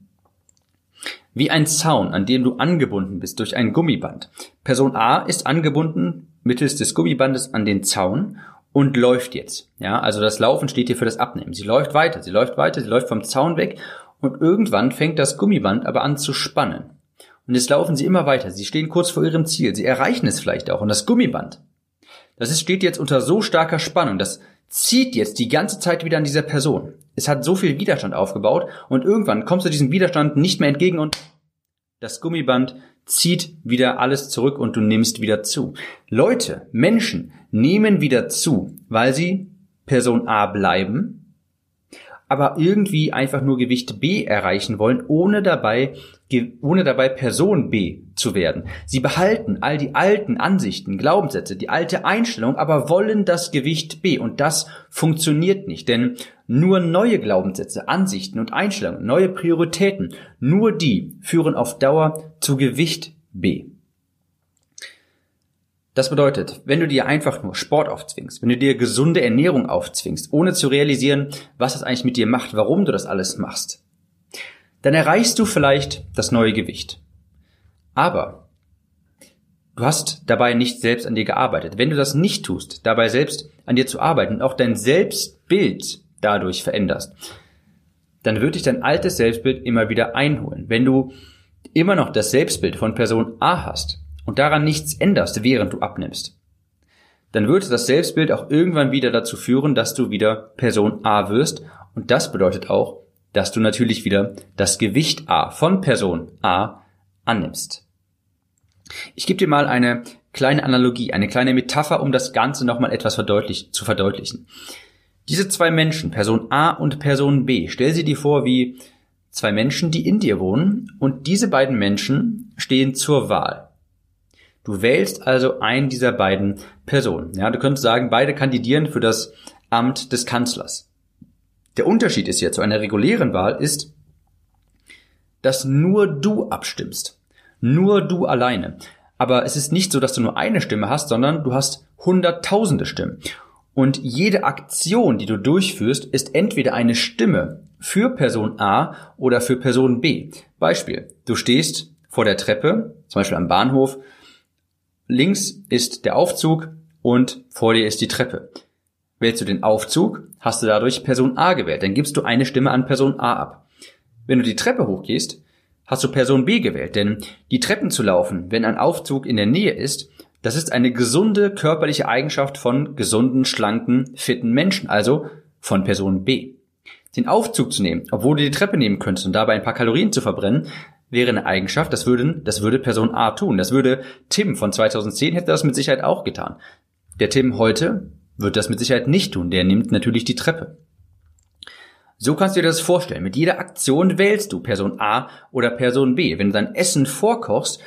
wie 1.33 1.50
ein 1.50 1.65
Zaun, 1.65 2.13
an 2.13 2.25
dem 2.25 2.43
du 2.43 2.57
angebunden 2.57 3.19
bist 3.19 3.39
durch 3.39 3.55
ein 3.55 3.74
Gummiband. 3.74 4.29
Person 4.63 4.95
A 4.95 5.24
ist 5.24 5.48
angebunden 5.48 6.27
mittels 6.43 6.75
des 6.75 6.93
Gummibandes 6.93 7.53
an 7.53 7.65
den 7.65 7.83
Zaun 7.83 8.38
und 8.72 8.98
läuft 8.98 9.33
jetzt. 9.33 9.69
Ja, 9.79 10.00
also 10.00 10.19
das 10.22 10.39
Laufen 10.39 10.67
steht 10.67 10.88
hier 10.88 10.98
für 10.98 11.05
das 11.05 11.17
Abnehmen. 11.17 11.53
Sie 11.53 11.63
läuft 11.63 11.93
weiter, 11.93 12.22
sie 12.22 12.31
läuft 12.31 12.57
weiter, 12.57 12.81
sie 12.81 12.88
läuft 12.88 13.07
vom 13.07 13.24
Zaun 13.24 13.57
weg 13.57 13.79
und 14.19 14.41
irgendwann 14.41 14.91
fängt 14.91 15.19
das 15.19 15.38
Gummiband 15.38 15.86
aber 15.86 16.03
an 16.03 16.17
zu 16.17 16.33
spannen. 16.33 16.91
Und 17.48 17.55
jetzt 17.55 17.69
laufen 17.69 17.95
sie 17.95 18.05
immer 18.05 18.25
weiter. 18.25 18.51
Sie 18.51 18.65
stehen 18.65 18.89
kurz 18.89 19.10
vor 19.10 19.24
ihrem 19.24 19.45
Ziel. 19.45 19.75
Sie 19.75 19.86
erreichen 19.86 20.27
es 20.27 20.39
vielleicht 20.39 20.72
auch. 20.72 20.81
Und 20.81 20.88
das 20.88 21.05
Gummiband, 21.05 21.60
das 22.36 22.52
ist, 22.52 22.62
steht 22.62 22.84
jetzt 22.84 23.00
unter 23.00 23.22
so 23.22 23.42
starker 23.42 23.80
Spannung. 23.80 24.18
Das 24.18 24.40
zieht 24.68 25.16
jetzt 25.16 25.40
die 25.40 25.50
ganze 25.50 25.80
Zeit 25.80 26.04
wieder 26.04 26.18
an 26.18 26.24
dieser 26.24 26.42
Person. 26.42 26.94
Es 27.16 27.28
hat 27.28 27.44
so 27.44 27.56
viel 27.56 27.80
Widerstand 27.80 28.13
aufgebaut 28.13 28.68
und 28.90 29.06
irgendwann 29.06 29.46
kommst 29.46 29.66
du 29.66 29.70
diesem 29.70 29.92
Widerstand 29.92 30.36
nicht 30.36 30.60
mehr 30.60 30.70
entgegen 30.70 31.00
und 31.00 31.18
das 32.00 32.22
Gummiband 32.22 32.75
zieht 33.06 33.56
wieder 33.63 34.00
alles 34.00 34.30
zurück 34.30 34.58
und 34.58 34.75
du 34.75 34.82
nimmst 34.82 35.22
wieder 35.22 35.44
zu. 35.44 35.74
Leute, 36.10 36.68
Menschen 36.72 37.34
nehmen 37.52 38.02
wieder 38.02 38.30
zu, 38.30 38.75
weil 38.90 39.13
sie 39.13 39.52
Person 39.86 40.28
A 40.28 40.48
bleiben, 40.48 41.23
aber 42.27 42.56
irgendwie 42.58 43.13
einfach 43.13 43.42
nur 43.42 43.58
Gewicht 43.58 44.00
B 44.00 44.24
erreichen 44.24 44.80
wollen, 44.80 45.03
ohne 45.08 45.44
dabei, 45.44 45.94
ohne 46.62 46.84
dabei 46.84 47.10
Person 47.10 47.70
B 47.70 48.00
zu 48.15 48.34
werden. 48.34 48.63
Sie 48.86 49.00
behalten 49.00 49.58
all 49.62 49.77
die 49.77 49.94
alten 49.96 50.38
Ansichten, 50.38 50.98
Glaubenssätze, 50.98 51.56
die 51.56 51.70
alte 51.70 52.06
Einstellung, 52.06 52.56
aber 52.56 52.89
wollen 52.89 53.25
das 53.25 53.51
Gewicht 53.51 54.01
B. 54.01 54.18
Und 54.18 54.39
das 54.39 54.68
funktioniert 54.89 55.68
nicht, 55.68 55.88
denn 55.89 56.15
nur 56.48 56.80
neue 56.80 57.20
Glaubenssätze, 57.20 57.88
Ansichten 57.88 58.39
und 58.39 58.53
Einstellungen, 58.53 59.06
neue 59.06 59.30
Prioritäten, 59.30 60.13
nur 60.39 60.72
die 60.72 61.18
führen 61.22 61.56
auf 61.56 61.80
Dauer 61.80 62.34
zu 62.39 62.58
Gewicht 62.58 63.13
B. 63.32 63.73
Das 65.93 66.09
bedeutet, 66.09 66.62
wenn 66.65 66.79
du 66.79 66.88
dir 66.88 67.05
einfach 67.05 67.43
nur 67.43 67.53
Sport 67.53 67.88
aufzwingst, 67.88 68.41
wenn 68.41 68.50
du 68.50 68.57
dir 68.57 68.75
gesunde 68.75 69.21
Ernährung 69.21 69.67
aufzwingst, 69.67 70.33
ohne 70.33 70.53
zu 70.53 70.67
realisieren, 70.67 71.29
was 71.57 71.73
das 71.73 71.83
eigentlich 71.83 72.03
mit 72.03 72.17
dir 72.17 72.25
macht, 72.25 72.55
warum 72.55 72.85
du 72.85 72.91
das 72.91 73.05
alles 73.05 73.38
machst, 73.38 73.83
dann 74.81 74.95
erreichst 74.95 75.38
du 75.38 75.45
vielleicht 75.45 76.05
das 76.15 76.31
neue 76.31 76.51
Gewicht. 76.51 77.00
Aber 77.93 78.50
du 79.75 79.83
hast 79.83 80.23
dabei 80.25 80.55
nicht 80.55 80.81
selbst 80.81 81.05
an 81.05 81.15
dir 81.15 81.25
gearbeitet. 81.25 81.77
Wenn 81.77 81.91
du 81.91 81.95
das 81.95 82.15
nicht 82.15 82.43
tust, 82.43 82.85
dabei 82.85 83.07
selbst 83.07 83.50
an 83.65 83.75
dir 83.75 83.85
zu 83.85 84.00
arbeiten, 84.00 84.41
auch 84.41 84.55
dein 84.55 84.75
Selbstbild 84.75 86.01
dadurch 86.21 86.63
veränderst, 86.63 87.13
dann 88.23 88.41
wird 88.41 88.55
dich 88.55 88.63
dein 88.63 88.81
altes 88.81 89.17
Selbstbild 89.17 89.63
immer 89.63 89.89
wieder 89.89 90.15
einholen. 90.15 90.65
Wenn 90.69 90.85
du 90.85 91.13
immer 91.73 91.95
noch 91.95 92.09
das 92.09 92.31
Selbstbild 92.31 92.77
von 92.77 92.95
Person 92.95 93.35
A 93.39 93.65
hast, 93.65 94.02
und 94.25 94.39
daran 94.39 94.63
nichts 94.63 94.94
änderst, 94.94 95.44
während 95.44 95.74
du 95.74 95.80
abnimmst, 95.80 96.38
dann 97.34 97.48
wird 97.48 97.70
das 97.72 97.88
Selbstbild 97.88 98.32
auch 98.32 98.50
irgendwann 98.50 98.92
wieder 98.92 99.12
dazu 99.12 99.36
führen, 99.36 99.75
dass 99.75 99.96
du 99.96 100.12
wieder 100.12 100.53
Person 100.56 101.03
A 101.03 101.30
wirst. 101.30 101.63
Und 101.96 102.12
das 102.12 102.32
bedeutet 102.32 102.70
auch, 102.70 103.01
dass 103.34 103.51
du 103.51 103.60
natürlich 103.60 104.06
wieder 104.06 104.36
das 104.56 104.77
Gewicht 104.77 105.27
A 105.27 105.50
von 105.50 105.82
Person 105.82 106.32
A 106.44 106.84
annimmst. 107.25 107.88
Ich 109.15 109.25
gebe 109.25 109.39
dir 109.39 109.48
mal 109.48 109.65
eine 109.65 110.03
kleine 110.32 110.63
Analogie, 110.63 111.12
eine 111.12 111.27
kleine 111.27 111.56
Metapher, 111.56 112.01
um 112.01 112.12
das 112.12 112.34
Ganze 112.34 112.65
nochmal 112.65 112.94
etwas 112.94 113.15
verdeutlich, 113.15 113.72
zu 113.72 113.84
verdeutlichen. 113.84 114.48
Diese 115.27 115.48
zwei 115.48 115.72
Menschen, 115.72 116.12
Person 116.12 116.51
A 116.51 116.70
und 116.70 117.00
Person 117.00 117.46
B, 117.46 117.68
stell 117.70 117.94
sie 117.94 118.03
dir 118.03 118.18
vor 118.18 118.46
wie 118.46 118.77
zwei 119.32 119.51
Menschen, 119.51 119.89
die 119.89 120.08
in 120.08 120.20
dir 120.20 120.39
wohnen 120.39 120.92
und 121.00 121.25
diese 121.25 121.48
beiden 121.48 121.80
Menschen 121.80 122.53
stehen 122.58 122.94
zur 122.94 123.30
Wahl. 123.30 123.70
Du 124.63 124.82
wählst 124.82 125.27
also 125.27 125.60
einen 125.60 125.89
dieser 125.89 126.12
beiden 126.12 126.60
Personen. 126.86 127.34
Ja, 127.36 127.50
du 127.50 127.60
könntest 127.60 127.84
sagen, 127.84 128.10
beide 128.10 128.34
kandidieren 128.34 128.88
für 128.88 129.01
das 129.01 129.34
Amt 129.70 130.12
des 130.13 130.25
Kanzlers. 130.25 130.89
Der 131.77 131.88
Unterschied 131.88 132.27
ist 132.27 132.39
jetzt 132.39 132.55
zu 132.55 132.62
einer 132.62 132.79
regulären 132.79 133.34
Wahl 133.34 133.62
ist, 133.62 133.93
dass 135.41 135.65
nur 135.65 136.08
du 136.08 136.50
abstimmst. 136.50 137.20
Nur 137.60 138.01
du 138.01 138.25
alleine. 138.25 138.77
Aber 139.17 139.46
es 139.46 139.55
ist 139.55 139.72
nicht 139.72 139.91
so, 139.91 140.00
dass 140.00 140.13
du 140.13 140.22
nur 140.22 140.38
eine 140.38 140.62
Stimme 140.62 140.89
hast, 140.89 141.10
sondern 141.10 141.43
du 141.43 141.53
hast 141.53 141.86
hunderttausende 141.98 142.86
Stimmen. 142.86 143.20
Und 143.74 143.98
jede 143.98 144.43
Aktion, 144.43 145.17
die 145.17 145.25
du 145.25 145.38
durchführst, 145.38 146.05
ist 146.05 146.36
entweder 146.36 146.74
eine 146.74 146.96
Stimme 146.96 147.63
für 147.79 148.10
Person 148.12 148.60
A 148.60 148.96
oder 149.17 149.41
für 149.41 149.58
Person 149.58 150.00
B. 150.00 150.29
Beispiel. 150.60 151.10
Du 151.25 151.36
stehst 151.36 151.91
vor 152.08 152.24
der 152.24 152.38
Treppe, 152.38 152.96
zum 153.08 153.20
Beispiel 153.20 153.38
am 153.38 153.48
Bahnhof, 153.48 153.98
Links 155.13 155.62
ist 155.70 156.05
der 156.05 156.15
Aufzug 156.15 156.70
und 157.01 157.43
vor 157.50 157.74
dir 157.74 157.86
ist 157.86 158.01
die 158.01 158.08
Treppe. 158.08 158.50
Wählst 159.20 159.41
du 159.41 159.46
den 159.46 159.63
Aufzug, 159.63 160.24
hast 160.39 160.63
du 160.63 160.67
dadurch 160.67 161.03
Person 161.03 161.38
A 161.38 161.53
gewählt. 161.53 161.84
Dann 161.84 161.93
gibst 161.93 162.17
du 162.17 162.24
eine 162.24 162.46
Stimme 162.46 162.72
an 162.72 162.86
Person 162.86 163.20
A 163.20 163.34
ab. 163.34 163.67
Wenn 164.25 164.39
du 164.39 164.43
die 164.43 164.55
Treppe 164.55 164.88
hochgehst, 164.88 165.41
hast 165.86 166.03
du 166.03 166.12
Person 166.12 166.46
B 166.46 166.60
gewählt. 166.60 166.96
Denn 166.96 167.20
die 167.51 167.60
Treppen 167.60 167.91
zu 167.91 168.03
laufen, 168.03 168.51
wenn 168.51 168.65
ein 168.65 168.77
Aufzug 168.77 169.25
in 169.25 169.38
der 169.38 169.46
Nähe 169.46 169.72
ist, 169.72 170.10
Das 170.43 170.58
ist 170.58 170.74
eine 170.74 170.91
gesunde 170.91 171.51
körperliche 171.51 172.08
Eigenschaft 172.08 172.58
von 172.58 172.98
gesunden, 172.98 173.46
schlanken, 173.46 174.12
fitten 174.15 174.51
Menschen, 174.51 174.89
also 174.89 175.27
von 175.62 175.86
Person 175.86 176.25
B. 176.25 176.55
Den 177.15 177.29
Aufzug 177.29 177.72
zu 177.72 177.82
nehmen, 177.82 178.03
obwohl 178.12 178.36
du 178.36 178.43
die 178.43 178.51
Treppe 178.51 178.75
nehmen 178.75 179.00
könntest 179.00 179.25
und 179.25 179.34
dabei 179.34 179.53
ein 179.53 179.63
paar 179.63 179.74
Kalorien 179.74 180.12
zu 180.12 180.20
verbrennen, 180.20 180.67
wäre 181.13 181.29
eine 181.29 181.46
Eigenschaft, 181.46 181.93
das, 181.93 182.05
würden, 182.05 182.43
das 182.43 182.62
würde 182.62 182.79
Person 182.79 183.15
A 183.15 183.32
tun. 183.32 183.58
Das 183.58 183.72
würde 183.72 184.03
Tim 184.29 184.55
von 184.55 184.74
2010 184.74 185.34
hätte 185.34 185.48
das 185.48 185.63
mit 185.63 185.75
Sicherheit 185.75 186.03
auch 186.03 186.24
getan. 186.24 186.58
Der 187.20 187.29
Tim 187.29 187.58
heute 187.58 188.12
wird 188.38 188.58
das 188.58 188.70
mit 188.70 188.79
Sicherheit 188.79 189.08
nicht 189.08 189.34
tun. 189.34 189.51
Der 189.51 189.63
nimmt 189.63 189.91
natürlich 189.91 190.25
die 190.25 190.36
Treppe. 190.36 190.77
So 192.17 192.36
kannst 192.36 192.55
du 192.55 192.62
dir 192.62 192.67
das 192.67 192.79
vorstellen. 192.79 193.24
Mit 193.24 193.36
jeder 193.36 193.60
Aktion 193.60 194.17
wählst 194.17 194.53
du 194.53 194.60
Person 194.60 195.00
A 195.00 195.29
oder 195.51 195.70
Person 195.70 196.15
B. 196.15 196.38
Wenn 196.38 196.48
du 196.48 196.53
dein 196.53 196.75
Essen 196.75 197.05
vorkochst, 197.05 197.82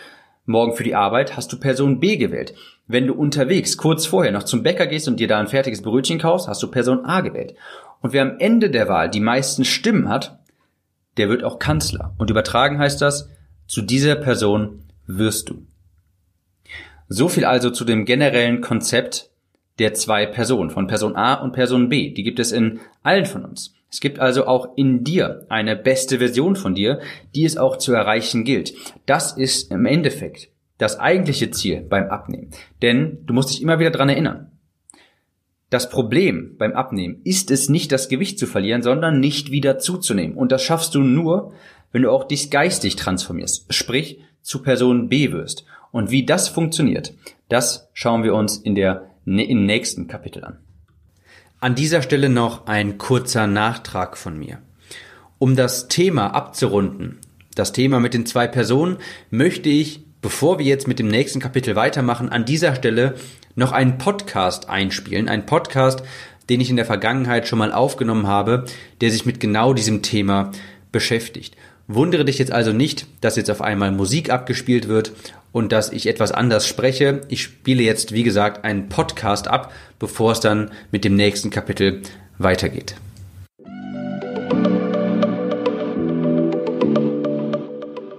morgen 0.44 0.76
für 0.76 0.84
die 0.84 0.94
Arbeit, 0.94 1.36
hast 1.36 1.52
du 1.52 1.58
Person 1.58 2.00
B 2.00 2.16
gewählt. 2.16 2.54
Wenn 2.86 3.06
du 3.06 3.14
unterwegs 3.14 3.76
kurz 3.76 4.06
vorher 4.06 4.32
noch 4.32 4.44
zum 4.44 4.62
Bäcker 4.62 4.86
gehst 4.86 5.08
und 5.08 5.18
dir 5.18 5.26
da 5.26 5.40
ein 5.40 5.48
fertiges 5.48 5.82
Brötchen 5.82 6.18
kaufst, 6.18 6.48
hast 6.48 6.62
du 6.62 6.70
Person 6.70 7.04
A 7.04 7.20
gewählt. 7.20 7.54
Und 8.00 8.12
wer 8.12 8.22
am 8.22 8.38
Ende 8.38 8.70
der 8.70 8.88
Wahl 8.88 9.10
die 9.10 9.20
meisten 9.20 9.64
Stimmen 9.64 10.08
hat, 10.08 10.38
der 11.16 11.28
wird 11.28 11.44
auch 11.44 11.58
Kanzler. 11.58 12.14
Und 12.18 12.30
übertragen 12.30 12.78
heißt 12.78 13.00
das, 13.00 13.30
zu 13.66 13.82
dieser 13.82 14.16
Person 14.16 14.84
wirst 15.06 15.48
du. 15.48 15.66
So 17.08 17.28
viel 17.28 17.44
also 17.44 17.70
zu 17.70 17.84
dem 17.84 18.04
generellen 18.04 18.60
Konzept 18.60 19.30
der 19.78 19.94
zwei 19.94 20.26
Personen, 20.26 20.70
von 20.70 20.86
Person 20.86 21.16
A 21.16 21.34
und 21.34 21.52
Person 21.52 21.88
B. 21.88 22.12
Die 22.12 22.22
gibt 22.22 22.38
es 22.38 22.52
in 22.52 22.80
allen 23.02 23.26
von 23.26 23.44
uns. 23.44 23.74
Es 23.90 24.00
gibt 24.00 24.18
also 24.18 24.46
auch 24.46 24.76
in 24.76 25.04
dir 25.04 25.46
eine 25.48 25.76
beste 25.76 26.18
Version 26.18 26.56
von 26.56 26.74
dir, 26.74 27.00
die 27.34 27.44
es 27.44 27.56
auch 27.56 27.76
zu 27.76 27.92
erreichen 27.92 28.44
gilt. 28.44 28.74
Das 29.06 29.32
ist 29.32 29.70
im 29.70 29.86
Endeffekt 29.86 30.48
das 30.78 30.98
eigentliche 30.98 31.50
Ziel 31.50 31.80
beim 31.82 32.08
Abnehmen. 32.10 32.50
Denn 32.82 33.18
du 33.26 33.32
musst 33.32 33.50
dich 33.50 33.62
immer 33.62 33.78
wieder 33.78 33.90
dran 33.90 34.08
erinnern. 34.08 34.50
Das 35.70 35.90
Problem 35.90 36.54
beim 36.58 36.72
Abnehmen 36.72 37.20
ist 37.24 37.50
es 37.50 37.68
nicht, 37.68 37.90
das 37.90 38.08
Gewicht 38.08 38.38
zu 38.38 38.46
verlieren, 38.46 38.82
sondern 38.82 39.18
nicht 39.18 39.50
wieder 39.50 39.78
zuzunehmen. 39.78 40.36
Und 40.36 40.52
das 40.52 40.62
schaffst 40.62 40.94
du 40.94 41.00
nur, 41.00 41.52
wenn 41.90 42.02
du 42.02 42.10
auch 42.10 42.24
dich 42.24 42.50
geistig 42.50 42.96
transformierst, 42.96 43.72
sprich 43.72 44.20
zu 44.42 44.62
Person 44.62 45.08
B 45.08 45.32
wirst. 45.32 45.64
Und 45.90 46.10
wie 46.10 46.24
das 46.24 46.48
funktioniert, 46.48 47.14
das 47.48 47.88
schauen 47.94 48.22
wir 48.22 48.34
uns 48.34 48.58
in 48.58 48.74
der 48.74 49.10
im 49.24 49.66
nächsten 49.66 50.06
Kapitel 50.06 50.44
an. 50.44 50.58
An 51.58 51.74
dieser 51.74 52.02
Stelle 52.02 52.28
noch 52.28 52.66
ein 52.66 52.96
kurzer 52.96 53.48
Nachtrag 53.48 54.16
von 54.16 54.38
mir. 54.38 54.58
Um 55.38 55.56
das 55.56 55.88
Thema 55.88 56.28
abzurunden, 56.28 57.18
das 57.56 57.72
Thema 57.72 57.98
mit 57.98 58.14
den 58.14 58.24
zwei 58.24 58.46
Personen, 58.46 58.98
möchte 59.30 59.68
ich, 59.68 60.05
bevor 60.26 60.58
wir 60.58 60.66
jetzt 60.66 60.88
mit 60.88 60.98
dem 60.98 61.06
nächsten 61.06 61.38
Kapitel 61.38 61.76
weitermachen, 61.76 62.30
an 62.30 62.44
dieser 62.44 62.74
Stelle 62.74 63.14
noch 63.54 63.70
einen 63.70 63.96
Podcast 63.96 64.68
einspielen. 64.68 65.28
Ein 65.28 65.46
Podcast, 65.46 66.02
den 66.48 66.60
ich 66.60 66.68
in 66.68 66.74
der 66.74 66.84
Vergangenheit 66.84 67.46
schon 67.46 67.60
mal 67.60 67.70
aufgenommen 67.70 68.26
habe, 68.26 68.64
der 69.00 69.12
sich 69.12 69.24
mit 69.24 69.38
genau 69.38 69.72
diesem 69.72 70.02
Thema 70.02 70.50
beschäftigt. 70.90 71.56
Wundere 71.86 72.24
dich 72.24 72.40
jetzt 72.40 72.50
also 72.50 72.72
nicht, 72.72 73.06
dass 73.20 73.36
jetzt 73.36 73.52
auf 73.52 73.62
einmal 73.62 73.92
Musik 73.92 74.30
abgespielt 74.30 74.88
wird 74.88 75.12
und 75.52 75.70
dass 75.70 75.92
ich 75.92 76.08
etwas 76.08 76.32
anders 76.32 76.66
spreche. 76.66 77.20
Ich 77.28 77.44
spiele 77.44 77.84
jetzt, 77.84 78.10
wie 78.10 78.24
gesagt, 78.24 78.64
einen 78.64 78.88
Podcast 78.88 79.46
ab, 79.46 79.72
bevor 80.00 80.32
es 80.32 80.40
dann 80.40 80.72
mit 80.90 81.04
dem 81.04 81.14
nächsten 81.14 81.50
Kapitel 81.50 82.02
weitergeht. 82.36 82.96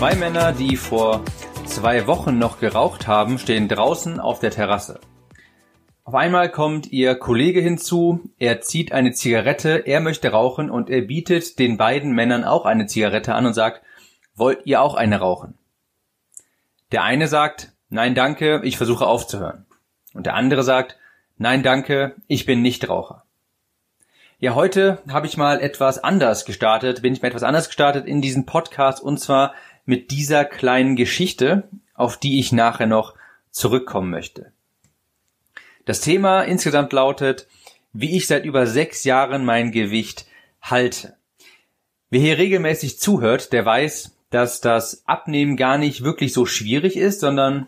Zwei 0.00 0.14
Männer, 0.14 0.52
die 0.52 0.76
vor 0.76 1.22
zwei 1.66 2.06
Wochen 2.06 2.38
noch 2.38 2.58
geraucht 2.58 3.06
haben, 3.06 3.38
stehen 3.38 3.68
draußen 3.68 4.18
auf 4.18 4.38
der 4.38 4.50
Terrasse. 4.50 4.98
Auf 6.04 6.14
einmal 6.14 6.50
kommt 6.50 6.90
ihr 6.90 7.16
Kollege 7.16 7.60
hinzu, 7.60 8.30
er 8.38 8.62
zieht 8.62 8.92
eine 8.92 9.12
Zigarette, 9.12 9.82
er 9.84 10.00
möchte 10.00 10.30
rauchen 10.30 10.70
und 10.70 10.88
er 10.88 11.02
bietet 11.02 11.58
den 11.58 11.76
beiden 11.76 12.12
Männern 12.12 12.44
auch 12.44 12.64
eine 12.64 12.86
Zigarette 12.86 13.34
an 13.34 13.44
und 13.44 13.52
sagt, 13.52 13.82
wollt 14.34 14.64
ihr 14.64 14.80
auch 14.80 14.94
eine 14.94 15.18
rauchen? 15.18 15.58
Der 16.92 17.02
eine 17.02 17.28
sagt, 17.28 17.74
nein 17.90 18.14
danke, 18.14 18.62
ich 18.64 18.78
versuche 18.78 19.06
aufzuhören. 19.06 19.66
Und 20.14 20.24
der 20.24 20.34
andere 20.34 20.62
sagt, 20.62 20.96
nein 21.36 21.62
danke, 21.62 22.14
ich 22.26 22.46
bin 22.46 22.62
nicht 22.62 22.88
Raucher. 22.88 23.24
Ja, 24.42 24.54
heute 24.54 25.02
habe 25.10 25.26
ich 25.26 25.36
mal 25.36 25.60
etwas 25.60 26.02
anders 26.02 26.46
gestartet, 26.46 27.02
bin 27.02 27.12
ich 27.12 27.20
mal 27.20 27.28
etwas 27.28 27.42
anders 27.42 27.66
gestartet 27.66 28.06
in 28.06 28.22
diesem 28.22 28.46
Podcast 28.46 29.02
und 29.02 29.20
zwar 29.20 29.52
mit 29.90 30.12
dieser 30.12 30.44
kleinen 30.44 30.94
Geschichte, 30.94 31.64
auf 31.94 32.16
die 32.16 32.38
ich 32.38 32.52
nachher 32.52 32.86
noch 32.86 33.16
zurückkommen 33.50 34.08
möchte. 34.08 34.52
Das 35.84 36.00
Thema 36.00 36.42
insgesamt 36.42 36.92
lautet, 36.92 37.48
wie 37.92 38.16
ich 38.16 38.28
seit 38.28 38.44
über 38.44 38.68
sechs 38.68 39.02
Jahren 39.02 39.44
mein 39.44 39.72
Gewicht 39.72 40.26
halte. 40.62 41.16
Wer 42.08 42.20
hier 42.20 42.38
regelmäßig 42.38 43.00
zuhört, 43.00 43.52
der 43.52 43.66
weiß, 43.66 44.16
dass 44.30 44.60
das 44.60 45.02
Abnehmen 45.06 45.56
gar 45.56 45.76
nicht 45.76 46.04
wirklich 46.04 46.32
so 46.32 46.46
schwierig 46.46 46.96
ist, 46.96 47.18
sondern 47.18 47.66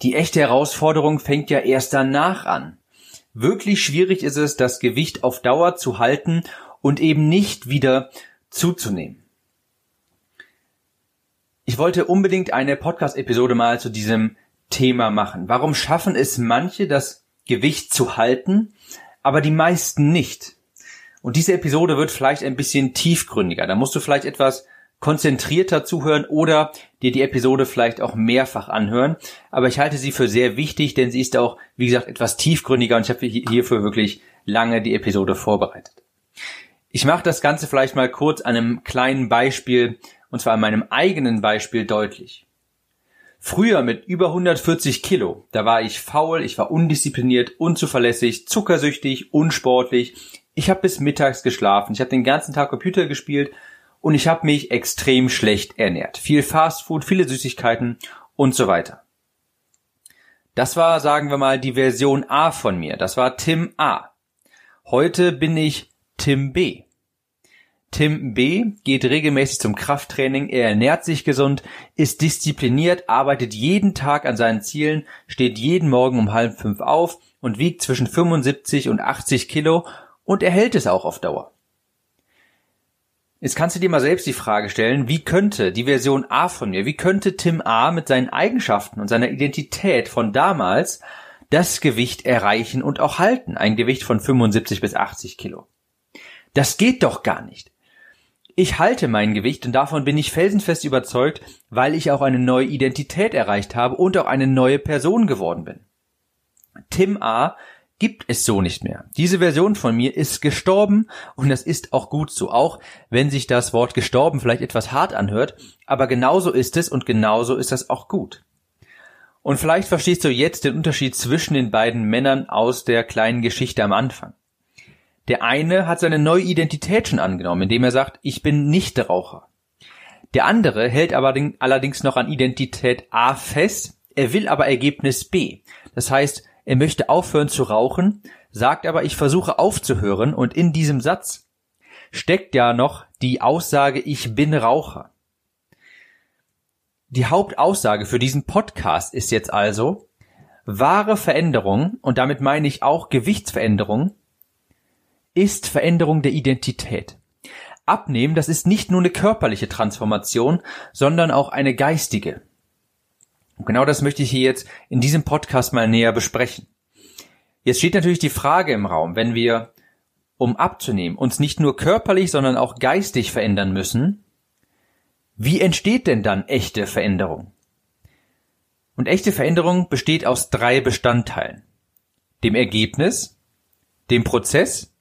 die 0.00 0.14
echte 0.14 0.40
Herausforderung 0.40 1.18
fängt 1.18 1.50
ja 1.50 1.58
erst 1.58 1.92
danach 1.92 2.46
an. 2.46 2.78
Wirklich 3.34 3.84
schwierig 3.84 4.22
ist 4.22 4.36
es, 4.36 4.56
das 4.56 4.80
Gewicht 4.80 5.22
auf 5.22 5.42
Dauer 5.42 5.76
zu 5.76 5.98
halten 5.98 6.44
und 6.80 6.98
eben 6.98 7.28
nicht 7.28 7.68
wieder 7.68 8.08
zuzunehmen. 8.48 9.22
Ich 11.68 11.76
wollte 11.76 12.06
unbedingt 12.06 12.54
eine 12.54 12.76
Podcast-Episode 12.76 13.54
mal 13.54 13.78
zu 13.78 13.90
diesem 13.90 14.38
Thema 14.70 15.10
machen. 15.10 15.50
Warum 15.50 15.74
schaffen 15.74 16.16
es 16.16 16.38
manche, 16.38 16.88
das 16.88 17.26
Gewicht 17.46 17.92
zu 17.92 18.16
halten, 18.16 18.72
aber 19.22 19.42
die 19.42 19.50
meisten 19.50 20.10
nicht. 20.10 20.56
Und 21.20 21.36
diese 21.36 21.52
Episode 21.52 21.98
wird 21.98 22.10
vielleicht 22.10 22.42
ein 22.42 22.56
bisschen 22.56 22.94
tiefgründiger. 22.94 23.66
Da 23.66 23.74
musst 23.74 23.94
du 23.94 24.00
vielleicht 24.00 24.24
etwas 24.24 24.64
konzentrierter 24.98 25.84
zuhören 25.84 26.24
oder 26.24 26.72
dir 27.02 27.12
die 27.12 27.20
Episode 27.20 27.66
vielleicht 27.66 28.00
auch 28.00 28.14
mehrfach 28.14 28.70
anhören. 28.70 29.16
Aber 29.50 29.68
ich 29.68 29.78
halte 29.78 29.98
sie 29.98 30.10
für 30.10 30.26
sehr 30.26 30.56
wichtig, 30.56 30.94
denn 30.94 31.10
sie 31.10 31.20
ist 31.20 31.36
auch, 31.36 31.58
wie 31.76 31.84
gesagt, 31.84 32.08
etwas 32.08 32.38
tiefgründiger 32.38 32.96
und 32.96 33.02
ich 33.02 33.10
habe 33.10 33.26
hierfür 33.26 33.82
wirklich 33.82 34.22
lange 34.46 34.80
die 34.80 34.94
Episode 34.94 35.34
vorbereitet. 35.34 36.02
Ich 36.88 37.04
mache 37.04 37.22
das 37.22 37.42
Ganze 37.42 37.66
vielleicht 37.66 37.94
mal 37.94 38.10
kurz 38.10 38.40
an 38.40 38.56
einem 38.56 38.84
kleinen 38.84 39.28
Beispiel, 39.28 39.98
und 40.30 40.40
zwar 40.40 40.54
an 40.54 40.60
meinem 40.60 40.84
eigenen 40.90 41.40
Beispiel 41.40 41.86
deutlich. 41.86 42.46
Früher 43.40 43.82
mit 43.82 44.04
über 44.06 44.28
140 44.28 45.02
Kilo, 45.02 45.46
da 45.52 45.64
war 45.64 45.80
ich 45.80 46.00
faul, 46.00 46.42
ich 46.42 46.58
war 46.58 46.70
undiszipliniert, 46.70 47.52
unzuverlässig, 47.58 48.48
zuckersüchtig, 48.48 49.32
unsportlich. 49.32 50.42
Ich 50.54 50.70
habe 50.70 50.80
bis 50.80 50.98
mittags 50.98 51.42
geschlafen, 51.42 51.92
ich 51.92 52.00
habe 52.00 52.10
den 52.10 52.24
ganzen 52.24 52.52
Tag 52.52 52.70
Computer 52.70 53.06
gespielt 53.06 53.52
und 54.00 54.14
ich 54.14 54.26
habe 54.26 54.44
mich 54.44 54.72
extrem 54.72 55.28
schlecht 55.28 55.78
ernährt. 55.78 56.18
Viel 56.18 56.42
Fastfood, 56.42 57.04
viele 57.04 57.28
Süßigkeiten 57.28 57.98
und 58.34 58.54
so 58.54 58.66
weiter. 58.66 59.04
Das 60.56 60.76
war, 60.76 60.98
sagen 60.98 61.30
wir 61.30 61.38
mal, 61.38 61.60
die 61.60 61.74
Version 61.74 62.24
A 62.28 62.50
von 62.50 62.76
mir. 62.76 62.96
Das 62.96 63.16
war 63.16 63.36
Tim 63.36 63.72
A. 63.76 64.10
Heute 64.84 65.30
bin 65.30 65.56
ich 65.56 65.92
Tim 66.16 66.52
B. 66.52 66.82
Tim 67.90 68.34
B. 68.34 68.72
geht 68.84 69.04
regelmäßig 69.04 69.60
zum 69.60 69.74
Krafttraining, 69.74 70.48
er 70.48 70.68
ernährt 70.68 71.04
sich 71.04 71.24
gesund, 71.24 71.62
ist 71.96 72.20
diszipliniert, 72.20 73.08
arbeitet 73.08 73.54
jeden 73.54 73.94
Tag 73.94 74.26
an 74.26 74.36
seinen 74.36 74.60
Zielen, 74.60 75.06
steht 75.26 75.58
jeden 75.58 75.88
Morgen 75.88 76.18
um 76.18 76.32
halb 76.32 76.58
fünf 76.58 76.80
auf 76.80 77.18
und 77.40 77.58
wiegt 77.58 77.82
zwischen 77.82 78.06
75 78.06 78.88
und 78.88 79.00
80 79.00 79.48
Kilo 79.48 79.86
und 80.24 80.42
erhält 80.42 80.74
es 80.74 80.86
auch 80.86 81.04
auf 81.04 81.18
Dauer. 81.18 81.52
Jetzt 83.40 83.54
kannst 83.54 83.76
du 83.76 83.80
dir 83.80 83.88
mal 83.88 84.00
selbst 84.00 84.26
die 84.26 84.32
Frage 84.32 84.68
stellen, 84.68 85.08
wie 85.08 85.20
könnte 85.24 85.70
die 85.72 85.84
Version 85.84 86.26
A 86.28 86.48
von 86.48 86.70
mir, 86.70 86.84
wie 86.84 86.96
könnte 86.96 87.36
Tim 87.36 87.60
A 87.60 87.92
mit 87.92 88.08
seinen 88.08 88.28
Eigenschaften 88.28 89.00
und 89.00 89.08
seiner 89.08 89.30
Identität 89.30 90.08
von 90.08 90.32
damals 90.32 91.00
das 91.48 91.80
Gewicht 91.80 92.26
erreichen 92.26 92.82
und 92.82 93.00
auch 93.00 93.18
halten, 93.18 93.56
ein 93.56 93.76
Gewicht 93.76 94.02
von 94.02 94.18
75 94.20 94.80
bis 94.80 94.94
80 94.94 95.38
Kilo? 95.38 95.68
Das 96.52 96.76
geht 96.76 97.04
doch 97.04 97.22
gar 97.22 97.42
nicht. 97.42 97.70
Ich 98.60 98.80
halte 98.80 99.06
mein 99.06 99.34
Gewicht 99.34 99.66
und 99.66 99.72
davon 99.72 100.02
bin 100.02 100.18
ich 100.18 100.32
felsenfest 100.32 100.84
überzeugt, 100.84 101.42
weil 101.70 101.94
ich 101.94 102.10
auch 102.10 102.20
eine 102.20 102.40
neue 102.40 102.66
Identität 102.66 103.32
erreicht 103.32 103.76
habe 103.76 103.94
und 103.94 104.18
auch 104.18 104.26
eine 104.26 104.48
neue 104.48 104.80
Person 104.80 105.28
geworden 105.28 105.62
bin. 105.62 105.78
Tim 106.90 107.22
A 107.22 107.56
gibt 108.00 108.24
es 108.26 108.44
so 108.44 108.60
nicht 108.60 108.82
mehr. 108.82 109.04
Diese 109.16 109.38
Version 109.38 109.76
von 109.76 109.94
mir 109.94 110.16
ist 110.16 110.40
gestorben 110.40 111.06
und 111.36 111.50
das 111.50 111.62
ist 111.62 111.92
auch 111.92 112.10
gut 112.10 112.32
so, 112.32 112.50
auch 112.50 112.80
wenn 113.10 113.30
sich 113.30 113.46
das 113.46 113.72
Wort 113.72 113.94
gestorben 113.94 114.40
vielleicht 114.40 114.62
etwas 114.62 114.90
hart 114.90 115.14
anhört, 115.14 115.54
aber 115.86 116.08
genauso 116.08 116.50
ist 116.50 116.76
es 116.76 116.88
und 116.88 117.06
genauso 117.06 117.54
ist 117.54 117.70
das 117.70 117.90
auch 117.90 118.08
gut. 118.08 118.42
Und 119.42 119.58
vielleicht 119.58 119.86
verstehst 119.86 120.24
du 120.24 120.30
jetzt 120.30 120.64
den 120.64 120.74
Unterschied 120.74 121.14
zwischen 121.14 121.54
den 121.54 121.70
beiden 121.70 122.02
Männern 122.02 122.48
aus 122.48 122.82
der 122.82 123.04
kleinen 123.04 123.40
Geschichte 123.40 123.84
am 123.84 123.92
Anfang. 123.92 124.32
Der 125.28 125.42
eine 125.42 125.86
hat 125.86 126.00
seine 126.00 126.18
neue 126.18 126.42
Identität 126.42 127.08
schon 127.08 127.18
angenommen, 127.18 127.62
indem 127.62 127.84
er 127.84 127.90
sagt, 127.90 128.18
ich 128.22 128.42
bin 128.42 128.68
nicht 128.70 128.98
Raucher. 129.08 129.48
Der 130.34 130.46
andere 130.46 130.88
hält 130.88 131.12
aber 131.12 131.34
allerdings 131.58 132.02
noch 132.02 132.16
an 132.16 132.30
Identität 132.30 133.06
A 133.10 133.34
fest, 133.34 133.98
er 134.14 134.32
will 134.32 134.48
aber 134.48 134.66
Ergebnis 134.66 135.24
B. 135.24 135.60
Das 135.94 136.10
heißt, 136.10 136.44
er 136.64 136.76
möchte 136.76 137.08
aufhören 137.08 137.48
zu 137.48 137.62
rauchen, 137.62 138.22
sagt 138.50 138.86
aber, 138.86 139.04
ich 139.04 139.16
versuche 139.16 139.58
aufzuhören 139.58 140.34
und 140.34 140.54
in 140.54 140.72
diesem 140.72 141.00
Satz 141.00 141.48
steckt 142.10 142.54
ja 142.54 142.72
noch 142.72 143.04
die 143.22 143.40
Aussage, 143.40 144.00
ich 144.00 144.34
bin 144.34 144.54
Raucher. 144.54 145.12
Die 147.08 147.26
Hauptaussage 147.26 148.06
für 148.06 148.18
diesen 148.18 148.44
Podcast 148.44 149.14
ist 149.14 149.30
jetzt 149.30 149.52
also, 149.52 150.08
wahre 150.66 151.16
Veränderung, 151.16 151.96
und 152.02 152.18
damit 152.18 152.40
meine 152.42 152.68
ich 152.68 152.82
auch 152.82 153.08
Gewichtsveränderung, 153.08 154.14
ist 155.38 155.68
Veränderung 155.68 156.22
der 156.22 156.32
Identität. 156.32 157.16
Abnehmen, 157.86 158.34
das 158.34 158.48
ist 158.48 158.66
nicht 158.66 158.90
nur 158.90 159.00
eine 159.00 159.10
körperliche 159.10 159.68
Transformation, 159.68 160.60
sondern 160.92 161.30
auch 161.30 161.48
eine 161.48 161.74
geistige. 161.74 162.42
Und 163.56 163.66
genau 163.66 163.84
das 163.84 164.02
möchte 164.02 164.22
ich 164.22 164.30
hier 164.30 164.42
jetzt 164.42 164.66
in 164.88 165.00
diesem 165.00 165.22
Podcast 165.22 165.72
mal 165.72 165.88
näher 165.88 166.12
besprechen. 166.12 166.66
Jetzt 167.64 167.78
steht 167.78 167.94
natürlich 167.94 168.18
die 168.18 168.30
Frage 168.30 168.72
im 168.72 168.86
Raum, 168.86 169.16
wenn 169.16 169.34
wir, 169.34 169.72
um 170.36 170.56
abzunehmen, 170.56 171.16
uns 171.16 171.38
nicht 171.38 171.60
nur 171.60 171.76
körperlich, 171.76 172.30
sondern 172.30 172.56
auch 172.56 172.78
geistig 172.78 173.32
verändern 173.32 173.72
müssen, 173.72 174.24
wie 175.36 175.60
entsteht 175.60 176.08
denn 176.08 176.22
dann 176.22 176.48
echte 176.48 176.86
Veränderung? 176.86 177.52
Und 178.96 179.06
echte 179.06 179.30
Veränderung 179.30 179.88
besteht 179.88 180.26
aus 180.26 180.50
drei 180.50 180.80
Bestandteilen. 180.80 181.62
Dem 182.42 182.56
Ergebnis, 182.56 183.38
dem 184.10 184.24
Prozess 184.24 184.92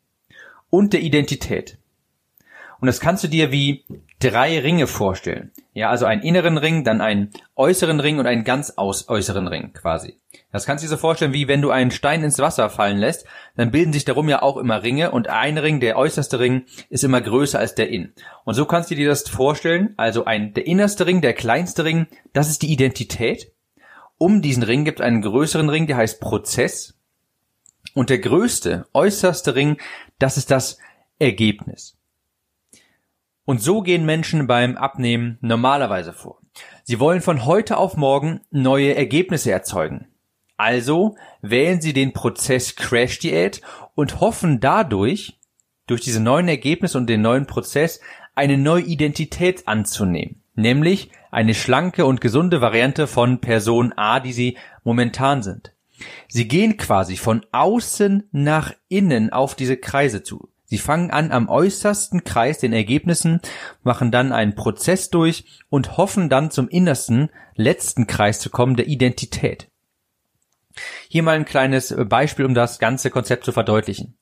und 0.69 0.93
der 0.93 1.01
Identität. 1.01 1.77
Und 2.79 2.85
das 2.87 2.99
kannst 2.99 3.23
du 3.23 3.27
dir 3.27 3.51
wie 3.51 3.85
drei 4.19 4.59
Ringe 4.59 4.87
vorstellen. 4.87 5.51
Ja, 5.73 5.89
also 5.89 6.05
einen 6.05 6.21
inneren 6.21 6.57
Ring, 6.57 6.83
dann 6.83 7.01
einen 7.01 7.31
äußeren 7.55 7.99
Ring 7.99 8.19
und 8.19 8.27
einen 8.27 8.43
ganz 8.43 8.71
aus 8.71 9.09
äußeren 9.09 9.47
Ring 9.47 9.73
quasi. 9.73 10.19
Das 10.51 10.65
kannst 10.65 10.83
du 10.83 10.85
dir 10.85 10.91
so 10.91 10.97
vorstellen, 10.97 11.33
wie 11.33 11.47
wenn 11.47 11.61
du 11.61 11.71
einen 11.71 11.91
Stein 11.91 12.23
ins 12.23 12.39
Wasser 12.39 12.69
fallen 12.69 12.97
lässt, 12.97 13.25
dann 13.55 13.71
bilden 13.71 13.93
sich 13.93 14.05
darum 14.05 14.29
ja 14.29 14.41
auch 14.41 14.57
immer 14.57 14.83
Ringe 14.83 15.11
und 15.11 15.27
ein 15.27 15.57
Ring, 15.57 15.79
der 15.79 15.97
äußerste 15.97 16.39
Ring, 16.39 16.65
ist 16.89 17.03
immer 17.03 17.21
größer 17.21 17.59
als 17.59 17.75
der 17.75 17.89
Inn. 17.89 18.13
Und 18.43 18.53
so 18.53 18.65
kannst 18.65 18.89
du 18.91 18.95
dir 18.95 19.07
das 19.07 19.27
vorstellen, 19.27 19.93
also 19.97 20.25
ein, 20.25 20.53
der 20.53 20.67
innerste 20.67 21.05
Ring, 21.05 21.21
der 21.21 21.33
kleinste 21.33 21.83
Ring, 21.83 22.07
das 22.33 22.49
ist 22.49 22.61
die 22.61 22.71
Identität. 22.71 23.51
Um 24.17 24.41
diesen 24.41 24.63
Ring 24.63 24.83
gibt 24.83 24.99
es 24.99 25.05
einen 25.05 25.21
größeren 25.21 25.69
Ring, 25.69 25.85
der 25.85 25.97
heißt 25.97 26.19
Prozess. 26.19 26.96
Und 27.97 28.11
der 28.11 28.19
größte, 28.19 28.85
äußerste 28.93 29.55
Ring, 29.55 29.77
das 30.19 30.37
ist 30.37 30.51
das 30.51 30.77
Ergebnis. 31.17 31.97
Und 33.43 33.59
so 33.59 33.81
gehen 33.81 34.05
Menschen 34.05 34.45
beim 34.45 34.77
Abnehmen 34.77 35.39
normalerweise 35.41 36.13
vor. 36.13 36.37
Sie 36.83 36.99
wollen 36.99 37.21
von 37.21 37.43
heute 37.45 37.75
auf 37.77 37.97
morgen 37.97 38.41
neue 38.51 38.93
Ergebnisse 38.93 39.49
erzeugen. 39.49 40.09
Also 40.57 41.15
wählen 41.41 41.81
sie 41.81 41.91
den 41.91 42.13
Prozess 42.13 42.75
Crash 42.75 43.17
Diät 43.17 43.61
und 43.95 44.19
hoffen 44.19 44.59
dadurch, 44.59 45.39
durch 45.87 46.01
diese 46.01 46.19
neuen 46.19 46.49
Ergebnisse 46.49 46.99
und 46.99 47.07
den 47.07 47.23
neuen 47.23 47.47
Prozess, 47.47 47.99
eine 48.35 48.59
neue 48.59 48.83
Identität 48.83 49.67
anzunehmen. 49.67 50.43
Nämlich 50.53 51.09
eine 51.31 51.55
schlanke 51.55 52.05
und 52.05 52.21
gesunde 52.21 52.61
Variante 52.61 53.07
von 53.07 53.41
Person 53.41 53.91
A, 53.93 54.19
die 54.19 54.33
sie 54.33 54.55
momentan 54.83 55.41
sind. 55.41 55.73
Sie 56.27 56.47
gehen 56.47 56.77
quasi 56.77 57.17
von 57.17 57.45
außen 57.51 58.29
nach 58.31 58.73
innen 58.87 59.31
auf 59.31 59.55
diese 59.55 59.77
Kreise 59.77 60.23
zu. 60.23 60.49
Sie 60.69 60.77
fangen 60.77 61.11
an 61.11 61.31
am 61.31 61.47
äußersten 61.47 62.25
Kreis 62.25 62.59
den 62.59 62.73
Ergebnissen, 62.73 63.39
machen 63.83 64.11
dann 64.11 64.33
einen 64.33 64.53
Prozess 64.53 65.09
durch 65.09 65.63
und 65.69 65.95
hoffen 65.95 66.29
dann 66.29 66.51
zum 66.51 66.67
innersten, 66.67 67.29
letzten 67.55 68.05
Kreis 68.05 68.39
zu 68.39 68.49
kommen, 68.49 68.75
der 68.75 68.87
Identität. 68.87 69.69
Hier 71.07 71.23
mal 71.23 71.35
ein 71.35 71.45
kleines 71.45 71.95
Beispiel, 72.09 72.45
um 72.45 72.53
das 72.53 72.79
ganze 72.79 73.09
Konzept 73.09 73.45
zu 73.45 73.53
verdeutlichen. 73.53 74.17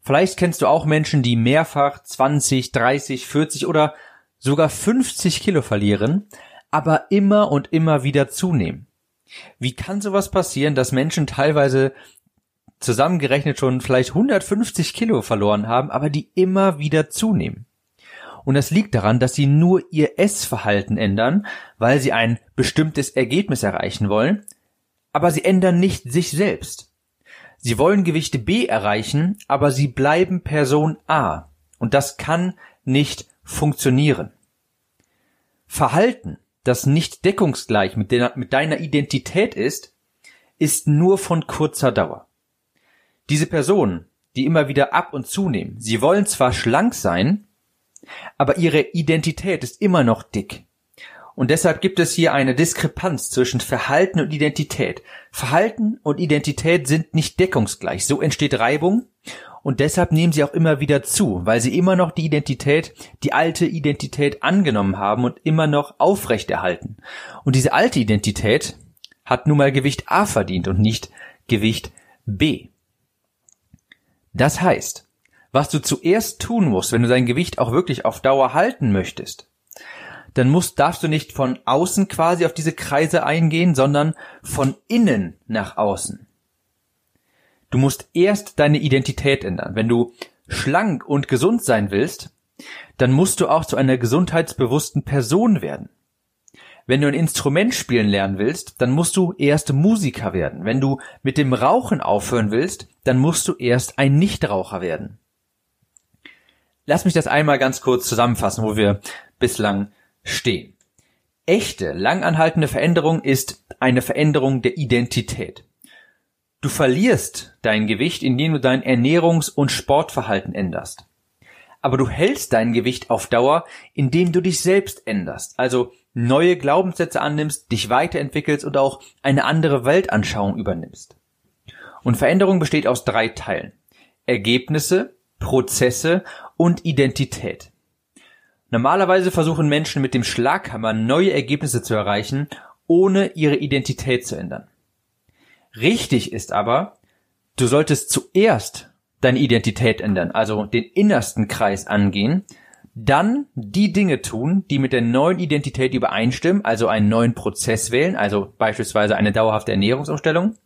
Vielleicht 0.00 0.36
kennst 0.36 0.62
du 0.62 0.66
auch 0.66 0.84
Menschen, 0.84 1.22
die 1.22 1.36
mehrfach 1.36 2.02
20, 2.02 2.72
30, 2.72 3.26
40 3.26 3.66
oder 3.66 3.94
sogar 4.38 4.68
50 4.68 5.40
Kilo 5.40 5.62
verlieren, 5.62 6.28
aber 6.72 7.06
immer 7.10 7.52
und 7.52 7.72
immer 7.72 8.02
wieder 8.02 8.28
zunehmen. 8.28 8.89
Wie 9.58 9.74
kann 9.74 10.00
sowas 10.00 10.30
passieren, 10.30 10.74
dass 10.74 10.92
Menschen 10.92 11.26
teilweise 11.26 11.92
zusammengerechnet 12.80 13.58
schon 13.58 13.80
vielleicht 13.80 14.10
150 14.10 14.94
Kilo 14.94 15.22
verloren 15.22 15.68
haben, 15.68 15.90
aber 15.90 16.10
die 16.10 16.30
immer 16.34 16.78
wieder 16.78 17.10
zunehmen. 17.10 17.66
Und 18.44 18.54
das 18.54 18.70
liegt 18.70 18.94
daran, 18.94 19.20
dass 19.20 19.34
sie 19.34 19.46
nur 19.46 19.82
ihr 19.90 20.18
Essverhalten 20.18 20.96
ändern, 20.96 21.46
weil 21.76 22.00
sie 22.00 22.12
ein 22.12 22.38
bestimmtes 22.56 23.10
Ergebnis 23.10 23.62
erreichen 23.62 24.08
wollen, 24.08 24.46
aber 25.12 25.30
sie 25.30 25.44
ändern 25.44 25.78
nicht 25.78 26.10
sich 26.10 26.30
selbst. 26.30 26.90
Sie 27.58 27.76
wollen 27.76 28.04
Gewichte 28.04 28.38
B 28.38 28.64
erreichen, 28.64 29.38
aber 29.46 29.70
sie 29.70 29.88
bleiben 29.88 30.42
Person 30.42 30.96
A. 31.06 31.50
Und 31.78 31.92
das 31.92 32.16
kann 32.16 32.58
nicht 32.84 33.26
funktionieren. 33.42 34.32
Verhalten, 35.66 36.38
das 36.64 36.86
nicht 36.86 37.24
deckungsgleich 37.24 37.96
mit, 37.96 38.10
de 38.10 38.30
mit 38.34 38.52
deiner 38.52 38.80
Identität 38.80 39.54
ist, 39.54 39.94
ist 40.58 40.86
nur 40.86 41.18
von 41.18 41.46
kurzer 41.46 41.92
Dauer. 41.92 42.28
Diese 43.28 43.46
Personen, 43.46 44.06
die 44.36 44.44
immer 44.44 44.68
wieder 44.68 44.92
ab 44.92 45.14
und 45.14 45.26
zunehmen, 45.26 45.80
sie 45.80 46.02
wollen 46.02 46.26
zwar 46.26 46.52
schlank 46.52 46.94
sein, 46.94 47.48
aber 48.38 48.58
ihre 48.58 48.80
Identität 48.80 49.64
ist 49.64 49.80
immer 49.80 50.04
noch 50.04 50.22
dick. 50.22 50.64
Und 51.34 51.50
deshalb 51.50 51.80
gibt 51.80 51.98
es 51.98 52.12
hier 52.12 52.34
eine 52.34 52.54
Diskrepanz 52.54 53.30
zwischen 53.30 53.60
Verhalten 53.60 54.20
und 54.20 54.32
Identität. 54.32 55.02
Verhalten 55.30 55.98
und 56.02 56.20
Identität 56.20 56.86
sind 56.86 57.14
nicht 57.14 57.40
deckungsgleich. 57.40 58.04
So 58.04 58.20
entsteht 58.20 58.58
Reibung 58.58 59.06
und 59.62 59.80
deshalb 59.80 60.12
nehmen 60.12 60.32
sie 60.32 60.44
auch 60.44 60.52
immer 60.52 60.80
wieder 60.80 61.02
zu, 61.02 61.44
weil 61.44 61.60
sie 61.60 61.76
immer 61.76 61.96
noch 61.96 62.12
die 62.12 62.24
Identität, 62.24 62.94
die 63.22 63.32
alte 63.32 63.66
Identität 63.66 64.42
angenommen 64.42 64.98
haben 64.98 65.24
und 65.24 65.40
immer 65.44 65.66
noch 65.66 65.94
aufrechterhalten. 65.98 66.96
Und 67.44 67.56
diese 67.56 67.72
alte 67.72 67.98
Identität 68.00 68.76
hat 69.24 69.46
nun 69.46 69.58
mal 69.58 69.72
Gewicht 69.72 70.04
A 70.06 70.26
verdient 70.26 70.66
und 70.68 70.78
nicht 70.78 71.10
Gewicht 71.46 71.92
B. 72.26 72.68
Das 74.32 74.60
heißt, 74.60 75.08
was 75.52 75.68
du 75.68 75.80
zuerst 75.80 76.40
tun 76.40 76.66
musst, 76.66 76.92
wenn 76.92 77.02
du 77.02 77.08
dein 77.08 77.26
Gewicht 77.26 77.58
auch 77.58 77.72
wirklich 77.72 78.04
auf 78.04 78.20
Dauer 78.20 78.54
halten 78.54 78.92
möchtest, 78.92 79.50
dann 80.34 80.48
musst, 80.48 80.78
darfst 80.78 81.02
du 81.02 81.08
nicht 81.08 81.32
von 81.32 81.58
außen 81.64 82.08
quasi 82.08 82.46
auf 82.46 82.54
diese 82.54 82.72
Kreise 82.72 83.24
eingehen, 83.24 83.74
sondern 83.74 84.14
von 84.42 84.76
innen 84.86 85.36
nach 85.46 85.76
außen. 85.76 86.26
Du 87.70 87.78
musst 87.78 88.08
erst 88.12 88.58
deine 88.58 88.78
Identität 88.78 89.44
ändern. 89.44 89.74
Wenn 89.74 89.88
du 89.88 90.12
schlank 90.48 91.06
und 91.06 91.28
gesund 91.28 91.64
sein 91.64 91.90
willst, 91.90 92.30
dann 92.98 93.12
musst 93.12 93.40
du 93.40 93.48
auch 93.48 93.64
zu 93.64 93.76
einer 93.76 93.96
gesundheitsbewussten 93.96 95.04
Person 95.04 95.62
werden. 95.62 95.88
Wenn 96.86 97.00
du 97.00 97.08
ein 97.08 97.14
Instrument 97.14 97.74
spielen 97.74 98.08
lernen 98.08 98.38
willst, 98.38 98.80
dann 98.80 98.90
musst 98.90 99.16
du 99.16 99.32
erst 99.38 99.72
Musiker 99.72 100.32
werden. 100.32 100.64
Wenn 100.64 100.80
du 100.80 100.98
mit 101.22 101.38
dem 101.38 101.52
Rauchen 101.52 102.00
aufhören 102.00 102.50
willst, 102.50 102.88
dann 103.04 103.16
musst 103.16 103.46
du 103.46 103.54
erst 103.54 103.98
ein 103.98 104.18
Nichtraucher 104.18 104.80
werden. 104.80 105.18
Lass 106.86 107.04
mich 107.04 107.14
das 107.14 107.28
einmal 107.28 107.58
ganz 107.58 107.80
kurz 107.80 108.08
zusammenfassen, 108.08 108.64
wo 108.64 108.76
wir 108.76 109.00
bislang 109.38 109.92
stehen. 110.24 110.76
Echte, 111.46 111.92
langanhaltende 111.92 112.66
Veränderung 112.66 113.22
ist 113.22 113.64
eine 113.78 114.02
Veränderung 114.02 114.60
der 114.60 114.76
Identität. 114.76 115.64
Du 116.62 116.68
verlierst 116.68 117.56
dein 117.62 117.86
Gewicht, 117.86 118.22
indem 118.22 118.52
du 118.52 118.60
dein 118.60 118.82
Ernährungs- 118.82 119.50
und 119.50 119.72
Sportverhalten 119.72 120.54
änderst. 120.54 121.06
Aber 121.80 121.96
du 121.96 122.06
hältst 122.06 122.52
dein 122.52 122.74
Gewicht 122.74 123.08
auf 123.08 123.28
Dauer, 123.28 123.64
indem 123.94 124.32
du 124.32 124.42
dich 124.42 124.60
selbst 124.60 125.06
änderst. 125.06 125.58
Also 125.58 125.92
neue 126.12 126.58
Glaubenssätze 126.58 127.22
annimmst, 127.22 127.72
dich 127.72 127.88
weiterentwickelst 127.88 128.66
und 128.66 128.76
auch 128.76 129.00
eine 129.22 129.44
andere 129.44 129.86
Weltanschauung 129.86 130.58
übernimmst. 130.58 131.16
Und 132.02 132.18
Veränderung 132.18 132.58
besteht 132.58 132.86
aus 132.86 133.06
drei 133.06 133.28
Teilen. 133.28 133.72
Ergebnisse, 134.26 135.14
Prozesse 135.38 136.24
und 136.58 136.84
Identität. 136.84 137.72
Normalerweise 138.68 139.30
versuchen 139.30 139.68
Menschen 139.68 140.02
mit 140.02 140.12
dem 140.12 140.24
Schlaghammer 140.24 140.92
neue 140.92 141.32
Ergebnisse 141.32 141.82
zu 141.82 141.94
erreichen, 141.94 142.48
ohne 142.86 143.32
ihre 143.32 143.56
Identität 143.56 144.26
zu 144.26 144.36
ändern. 144.36 144.69
Richtig 145.76 146.32
ist 146.32 146.52
aber, 146.52 146.96
du 147.56 147.66
solltest 147.66 148.10
zuerst 148.10 148.90
deine 149.20 149.38
Identität 149.38 150.00
ändern, 150.00 150.30
also 150.30 150.64
den 150.66 150.84
innersten 150.84 151.46
Kreis 151.48 151.86
angehen, 151.86 152.44
dann 152.94 153.46
die 153.54 153.92
Dinge 153.92 154.22
tun, 154.22 154.64
die 154.70 154.78
mit 154.78 154.92
der 154.92 155.02
neuen 155.02 155.38
Identität 155.38 155.94
übereinstimmen, 155.94 156.64
also 156.64 156.88
einen 156.88 157.08
neuen 157.08 157.34
Prozess 157.34 157.90
wählen, 157.90 158.16
also 158.16 158.52
beispielsweise 158.58 159.16
eine 159.16 159.32
dauerhafte 159.32 159.72
Ernährungsumstellung. 159.72 160.56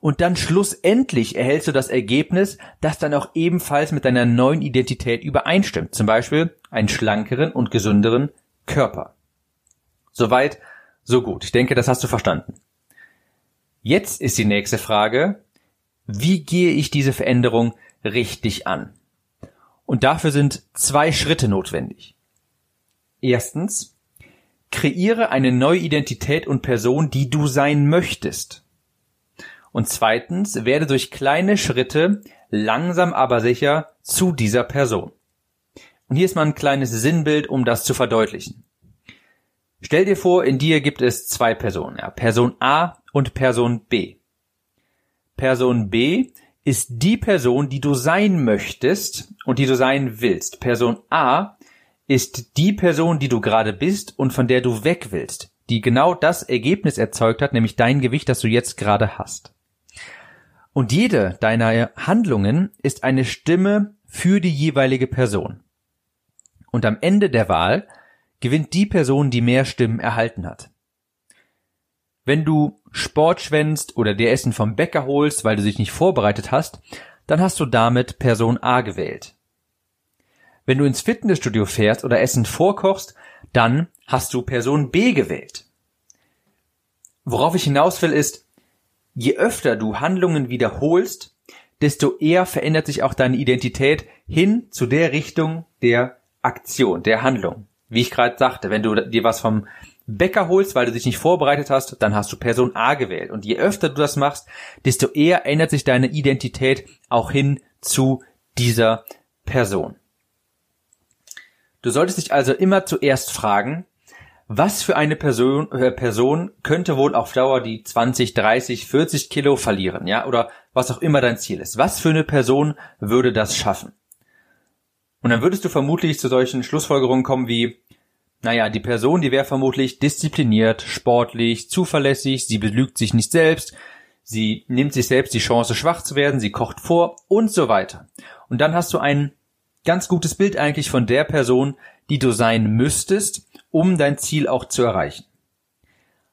Und 0.00 0.20
dann 0.20 0.36
schlussendlich 0.36 1.36
erhältst 1.36 1.68
du 1.68 1.72
das 1.72 1.88
Ergebnis, 1.88 2.58
das 2.80 2.98
dann 2.98 3.14
auch 3.14 3.30
ebenfalls 3.34 3.92
mit 3.92 4.04
deiner 4.04 4.26
neuen 4.26 4.60
Identität 4.60 5.24
übereinstimmt. 5.24 5.94
Zum 5.94 6.06
Beispiel 6.06 6.54
einen 6.70 6.88
schlankeren 6.88 7.50
und 7.52 7.70
gesünderen 7.70 8.28
Körper. 8.66 9.14
Soweit, 10.12 10.58
so 11.02 11.22
gut. 11.22 11.44
Ich 11.44 11.52
denke, 11.52 11.74
das 11.74 11.88
hast 11.88 12.04
du 12.04 12.08
verstanden. 12.08 12.54
Jetzt 13.88 14.20
ist 14.20 14.36
die 14.36 14.44
nächste 14.44 14.78
Frage, 14.78 15.44
wie 16.08 16.42
gehe 16.42 16.72
ich 16.72 16.90
diese 16.90 17.12
Veränderung 17.12 17.76
richtig 18.02 18.66
an? 18.66 18.92
Und 19.84 20.02
dafür 20.02 20.32
sind 20.32 20.64
zwei 20.74 21.12
Schritte 21.12 21.46
notwendig. 21.46 22.16
Erstens, 23.20 23.96
kreiere 24.72 25.28
eine 25.28 25.52
neue 25.52 25.78
Identität 25.78 26.48
und 26.48 26.62
Person, 26.62 27.10
die 27.10 27.30
du 27.30 27.46
sein 27.46 27.86
möchtest. 27.88 28.64
Und 29.70 29.88
zweitens, 29.88 30.64
werde 30.64 30.86
durch 30.86 31.12
kleine 31.12 31.56
Schritte 31.56 32.22
langsam 32.50 33.12
aber 33.14 33.38
sicher 33.38 33.92
zu 34.02 34.32
dieser 34.32 34.64
Person. 34.64 35.12
Und 36.08 36.16
hier 36.16 36.24
ist 36.24 36.34
mal 36.34 36.44
ein 36.44 36.56
kleines 36.56 36.90
Sinnbild, 36.90 37.48
um 37.48 37.64
das 37.64 37.84
zu 37.84 37.94
verdeutlichen. 37.94 38.65
Stell 39.80 40.04
dir 40.04 40.16
vor, 40.16 40.44
in 40.44 40.58
dir 40.58 40.80
gibt 40.80 41.02
es 41.02 41.28
zwei 41.28 41.54
Personen, 41.54 41.98
ja, 41.98 42.10
Person 42.10 42.56
A 42.60 42.98
und 43.12 43.34
Person 43.34 43.84
B. 43.86 44.16
Person 45.36 45.90
B 45.90 46.30
ist 46.64 46.88
die 46.90 47.16
Person, 47.16 47.68
die 47.68 47.80
du 47.80 47.94
sein 47.94 48.42
möchtest 48.42 49.32
und 49.44 49.58
die 49.58 49.66
du 49.66 49.76
sein 49.76 50.20
willst. 50.20 50.60
Person 50.60 50.98
A 51.10 51.56
ist 52.08 52.56
die 52.56 52.72
Person, 52.72 53.18
die 53.18 53.28
du 53.28 53.40
gerade 53.40 53.72
bist 53.72 54.18
und 54.18 54.32
von 54.32 54.48
der 54.48 54.60
du 54.60 54.82
weg 54.82 55.08
willst, 55.10 55.52
die 55.68 55.80
genau 55.80 56.14
das 56.14 56.42
Ergebnis 56.42 56.98
erzeugt 56.98 57.42
hat, 57.42 57.52
nämlich 57.52 57.76
dein 57.76 58.00
Gewicht, 58.00 58.28
das 58.28 58.40
du 58.40 58.48
jetzt 58.48 58.76
gerade 58.76 59.18
hast. 59.18 59.54
Und 60.72 60.92
jede 60.92 61.38
deiner 61.40 61.90
Handlungen 61.96 62.72
ist 62.82 63.04
eine 63.04 63.24
Stimme 63.24 63.94
für 64.04 64.40
die 64.40 64.50
jeweilige 64.50 65.06
Person. 65.06 65.62
Und 66.70 66.84
am 66.84 66.98
Ende 67.00 67.30
der 67.30 67.48
Wahl 67.48 67.88
gewinnt 68.40 68.72
die 68.74 68.86
Person, 68.86 69.30
die 69.30 69.40
mehr 69.40 69.64
Stimmen 69.64 70.00
erhalten 70.00 70.46
hat. 70.46 70.70
Wenn 72.24 72.44
du 72.44 72.80
Sport 72.90 73.40
schwänzt 73.40 73.96
oder 73.96 74.14
dir 74.14 74.30
Essen 74.30 74.52
vom 74.52 74.74
Bäcker 74.74 75.06
holst, 75.06 75.44
weil 75.44 75.56
du 75.56 75.62
dich 75.62 75.78
nicht 75.78 75.92
vorbereitet 75.92 76.50
hast, 76.50 76.80
dann 77.26 77.40
hast 77.40 77.58
du 77.60 77.66
damit 77.66 78.18
Person 78.18 78.58
A 78.58 78.80
gewählt. 78.80 79.34
Wenn 80.64 80.78
du 80.78 80.84
ins 80.84 81.00
Fitnessstudio 81.00 81.64
fährst 81.64 82.04
oder 82.04 82.20
Essen 82.20 82.44
vorkochst, 82.44 83.14
dann 83.52 83.86
hast 84.06 84.34
du 84.34 84.42
Person 84.42 84.90
B 84.90 85.12
gewählt. 85.12 85.64
Worauf 87.24 87.54
ich 87.54 87.64
hinaus 87.64 88.02
will 88.02 88.12
ist, 88.12 88.46
je 89.14 89.36
öfter 89.36 89.76
du 89.76 90.00
Handlungen 90.00 90.48
wiederholst, 90.48 91.34
desto 91.80 92.16
eher 92.18 92.46
verändert 92.46 92.86
sich 92.86 93.02
auch 93.02 93.14
deine 93.14 93.36
Identität 93.36 94.06
hin 94.26 94.66
zu 94.70 94.86
der 94.86 95.12
Richtung 95.12 95.64
der 95.82 96.18
Aktion, 96.42 97.02
der 97.02 97.22
Handlung. 97.22 97.66
Wie 97.88 98.00
ich 98.00 98.10
gerade 98.10 98.36
sagte, 98.38 98.70
wenn 98.70 98.82
du 98.82 98.94
dir 98.94 99.24
was 99.24 99.40
vom 99.40 99.66
Bäcker 100.06 100.48
holst, 100.48 100.74
weil 100.74 100.86
du 100.86 100.92
dich 100.92 101.06
nicht 101.06 101.18
vorbereitet 101.18 101.70
hast, 101.70 102.00
dann 102.00 102.14
hast 102.14 102.32
du 102.32 102.36
Person 102.36 102.76
A 102.76 102.94
gewählt. 102.94 103.30
Und 103.30 103.44
je 103.44 103.58
öfter 103.58 103.88
du 103.88 103.96
das 103.96 104.16
machst, 104.16 104.46
desto 104.84 105.08
eher 105.08 105.46
ändert 105.46 105.70
sich 105.70 105.84
deine 105.84 106.08
Identität 106.08 106.86
auch 107.08 107.30
hin 107.30 107.60
zu 107.80 108.22
dieser 108.56 109.04
Person. 109.44 109.96
Du 111.82 111.90
solltest 111.90 112.18
dich 112.18 112.32
also 112.32 112.52
immer 112.52 112.86
zuerst 112.86 113.32
fragen, 113.32 113.86
was 114.48 114.82
für 114.82 114.96
eine 114.96 115.16
Person, 115.16 115.70
äh, 115.72 115.90
Person 115.90 116.52
könnte 116.62 116.96
wohl 116.96 117.14
auf 117.14 117.32
Dauer 117.32 117.60
die 117.60 117.82
20, 117.82 118.34
30, 118.34 118.86
40 118.86 119.28
Kilo 119.28 119.56
verlieren, 119.56 120.06
ja, 120.06 120.26
oder 120.26 120.50
was 120.72 120.90
auch 120.90 121.02
immer 121.02 121.20
dein 121.20 121.36
Ziel 121.36 121.60
ist. 121.60 121.78
Was 121.78 121.98
für 122.00 122.10
eine 122.10 122.24
Person 122.24 122.74
würde 123.00 123.32
das 123.32 123.56
schaffen? 123.56 123.92
Und 125.26 125.30
dann 125.30 125.42
würdest 125.42 125.64
du 125.64 125.68
vermutlich 125.68 126.20
zu 126.20 126.28
solchen 126.28 126.62
Schlussfolgerungen 126.62 127.24
kommen 127.24 127.48
wie, 127.48 127.78
naja, 128.42 128.70
die 128.70 128.78
Person, 128.78 129.22
die 129.22 129.32
wäre 129.32 129.44
vermutlich 129.44 129.98
diszipliniert, 129.98 130.82
sportlich, 130.82 131.68
zuverlässig, 131.68 132.46
sie 132.46 132.58
belügt 132.58 132.96
sich 132.96 133.12
nicht 133.12 133.32
selbst, 133.32 133.74
sie 134.22 134.64
nimmt 134.68 134.92
sich 134.92 135.08
selbst 135.08 135.34
die 135.34 135.40
Chance, 135.40 135.74
schwach 135.74 136.02
zu 136.02 136.14
werden, 136.14 136.38
sie 136.38 136.52
kocht 136.52 136.78
vor 136.78 137.16
und 137.26 137.50
so 137.50 137.66
weiter. 137.66 138.06
Und 138.48 138.60
dann 138.60 138.72
hast 138.72 138.92
du 138.92 138.98
ein 138.98 139.32
ganz 139.84 140.06
gutes 140.06 140.36
Bild 140.36 140.56
eigentlich 140.56 140.90
von 140.90 141.08
der 141.08 141.24
Person, 141.24 141.74
die 142.08 142.20
du 142.20 142.30
sein 142.30 142.76
müsstest, 142.76 143.48
um 143.72 143.98
dein 143.98 144.18
Ziel 144.18 144.46
auch 144.46 144.66
zu 144.66 144.84
erreichen. 144.84 145.24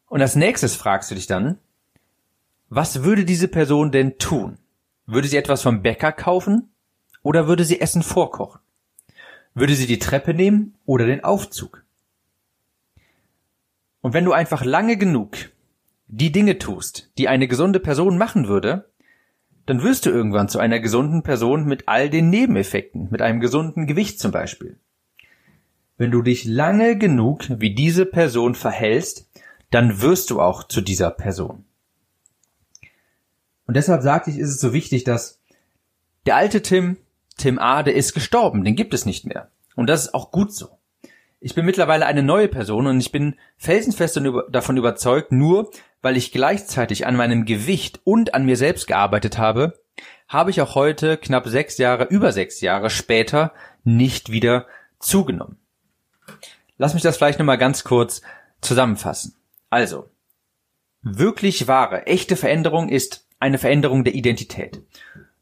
Und 0.06 0.22
als 0.22 0.36
nächstes 0.36 0.76
fragst 0.76 1.10
du 1.10 1.16
dich 1.16 1.26
dann, 1.26 1.58
was 2.70 3.02
würde 3.02 3.26
diese 3.26 3.48
Person 3.48 3.92
denn 3.92 4.20
tun? 4.20 4.60
Würde 5.08 5.28
sie 5.28 5.38
etwas 5.38 5.64
vom 5.64 5.82
Bäcker 5.82 6.12
kaufen 6.12 6.70
oder 7.24 7.48
würde 7.48 7.66
sie 7.66 7.82
Essen 7.82 8.04
vorkochen? 8.04 8.60
Würde 9.54 9.76
sie 9.76 9.88
die 9.88 10.00
Treppe 10.00 10.34
nehmen 10.34 10.76
oder 10.86 11.06
den 11.06 11.24
Aufzug? 11.24 11.84
Und 14.02 14.14
wenn 14.14 14.26
du 14.26 14.34
einfach 14.34 14.66
lange 14.66 14.98
genug 14.98 15.38
die 16.08 16.32
Dinge 16.32 16.60
tust, 16.60 17.12
die 17.18 17.28
eine 17.28 17.48
gesunde 17.48 17.80
Person 17.80 18.18
machen 18.18 18.48
würde, 18.48 18.90
dann 19.66 19.82
wirst 19.82 20.06
du 20.06 20.10
irgendwann 20.10 20.50
zu 20.50 20.60
einer 20.60 20.80
gesunden 20.80 21.24
Person 21.24 21.66
mit 21.66 21.88
all 21.88 22.10
den 22.10 22.30
Nebeneffekten, 22.30 23.08
mit 23.10 23.22
einem 23.22 23.40
gesunden 23.40 23.88
Gewicht 23.88 24.20
zum 24.20 24.32
Beispiel. 24.32 24.78
Wenn 25.98 26.12
du 26.12 26.22
dich 26.22 26.44
lange 26.46 26.98
genug 26.98 27.46
wie 27.50 27.74
diese 27.74 28.06
Person 28.06 28.56
verhältst, 28.56 29.30
dann 29.72 30.02
wirst 30.02 30.30
du 30.30 30.42
auch 30.42 30.68
zu 30.68 30.82
dieser 30.82 31.12
Person. 31.12 31.66
Und 33.66 33.78
deshalb 33.78 34.02
sagte 34.02 34.30
ich, 34.30 34.38
ist 34.38 34.50
es 34.50 34.60
so 34.60 34.74
wichtig, 34.74 35.04
dass 35.04 35.42
der 36.26 36.36
alte 36.36 36.62
Tim, 36.62 36.98
Tim 37.38 37.60
A., 37.60 37.84
der 37.84 37.96
ist 37.96 38.14
gestorben, 38.14 38.64
den 38.64 38.76
gibt 38.76 38.94
es 38.94 39.06
nicht 39.06 39.26
mehr. 39.26 39.50
Und 39.76 39.88
das 39.88 40.06
ist 40.06 40.14
auch 40.14 40.32
gut 40.32 40.54
so. 40.54 40.78
Ich 41.40 41.56
bin 41.56 41.66
mittlerweile 41.66 42.06
eine 42.06 42.24
neue 42.24 42.48
Person 42.48 42.88
und 42.88 43.00
ich 43.00 43.12
bin 43.12 43.36
felsenfest 43.58 44.20
davon 44.50 44.78
überzeugt, 44.78 45.32
nur 45.32 45.72
weil 46.02 46.16
ich 46.16 46.32
gleichzeitig 46.32 47.06
an 47.06 47.16
meinem 47.16 47.46
Gewicht 47.46 48.00
und 48.04 48.34
an 48.34 48.46
mir 48.46 48.56
selbst 48.56 48.88
gearbeitet 48.88 49.38
habe, 49.38 49.80
habe 50.28 50.52
ich 50.52 50.62
auch 50.62 50.76
heute, 50.76 51.18
knapp 51.18 51.48
sechs 51.48 51.78
Jahre, 51.78 52.06
über 52.06 52.32
sechs 52.32 52.62
Jahre 52.62 52.90
später, 52.90 53.54
nicht 53.84 54.32
wieder 54.32 54.68
zugenommen. 55.00 55.58
Lass 56.78 56.94
mich 56.94 57.04
das 57.04 57.18
vielleicht 57.18 57.40
nochmal 57.40 57.58
ganz 57.58 57.84
kurz 57.84 58.22
zusammenfassen. 58.62 59.36
Also, 59.70 60.10
wirklich 61.02 61.68
wahre, 61.68 62.08
echte 62.08 62.36
Veränderung 62.36 62.90
ist 62.90 63.28
eine 63.40 63.58
Veränderung 63.58 64.04
der 64.04 64.16
Identität. 64.16 64.82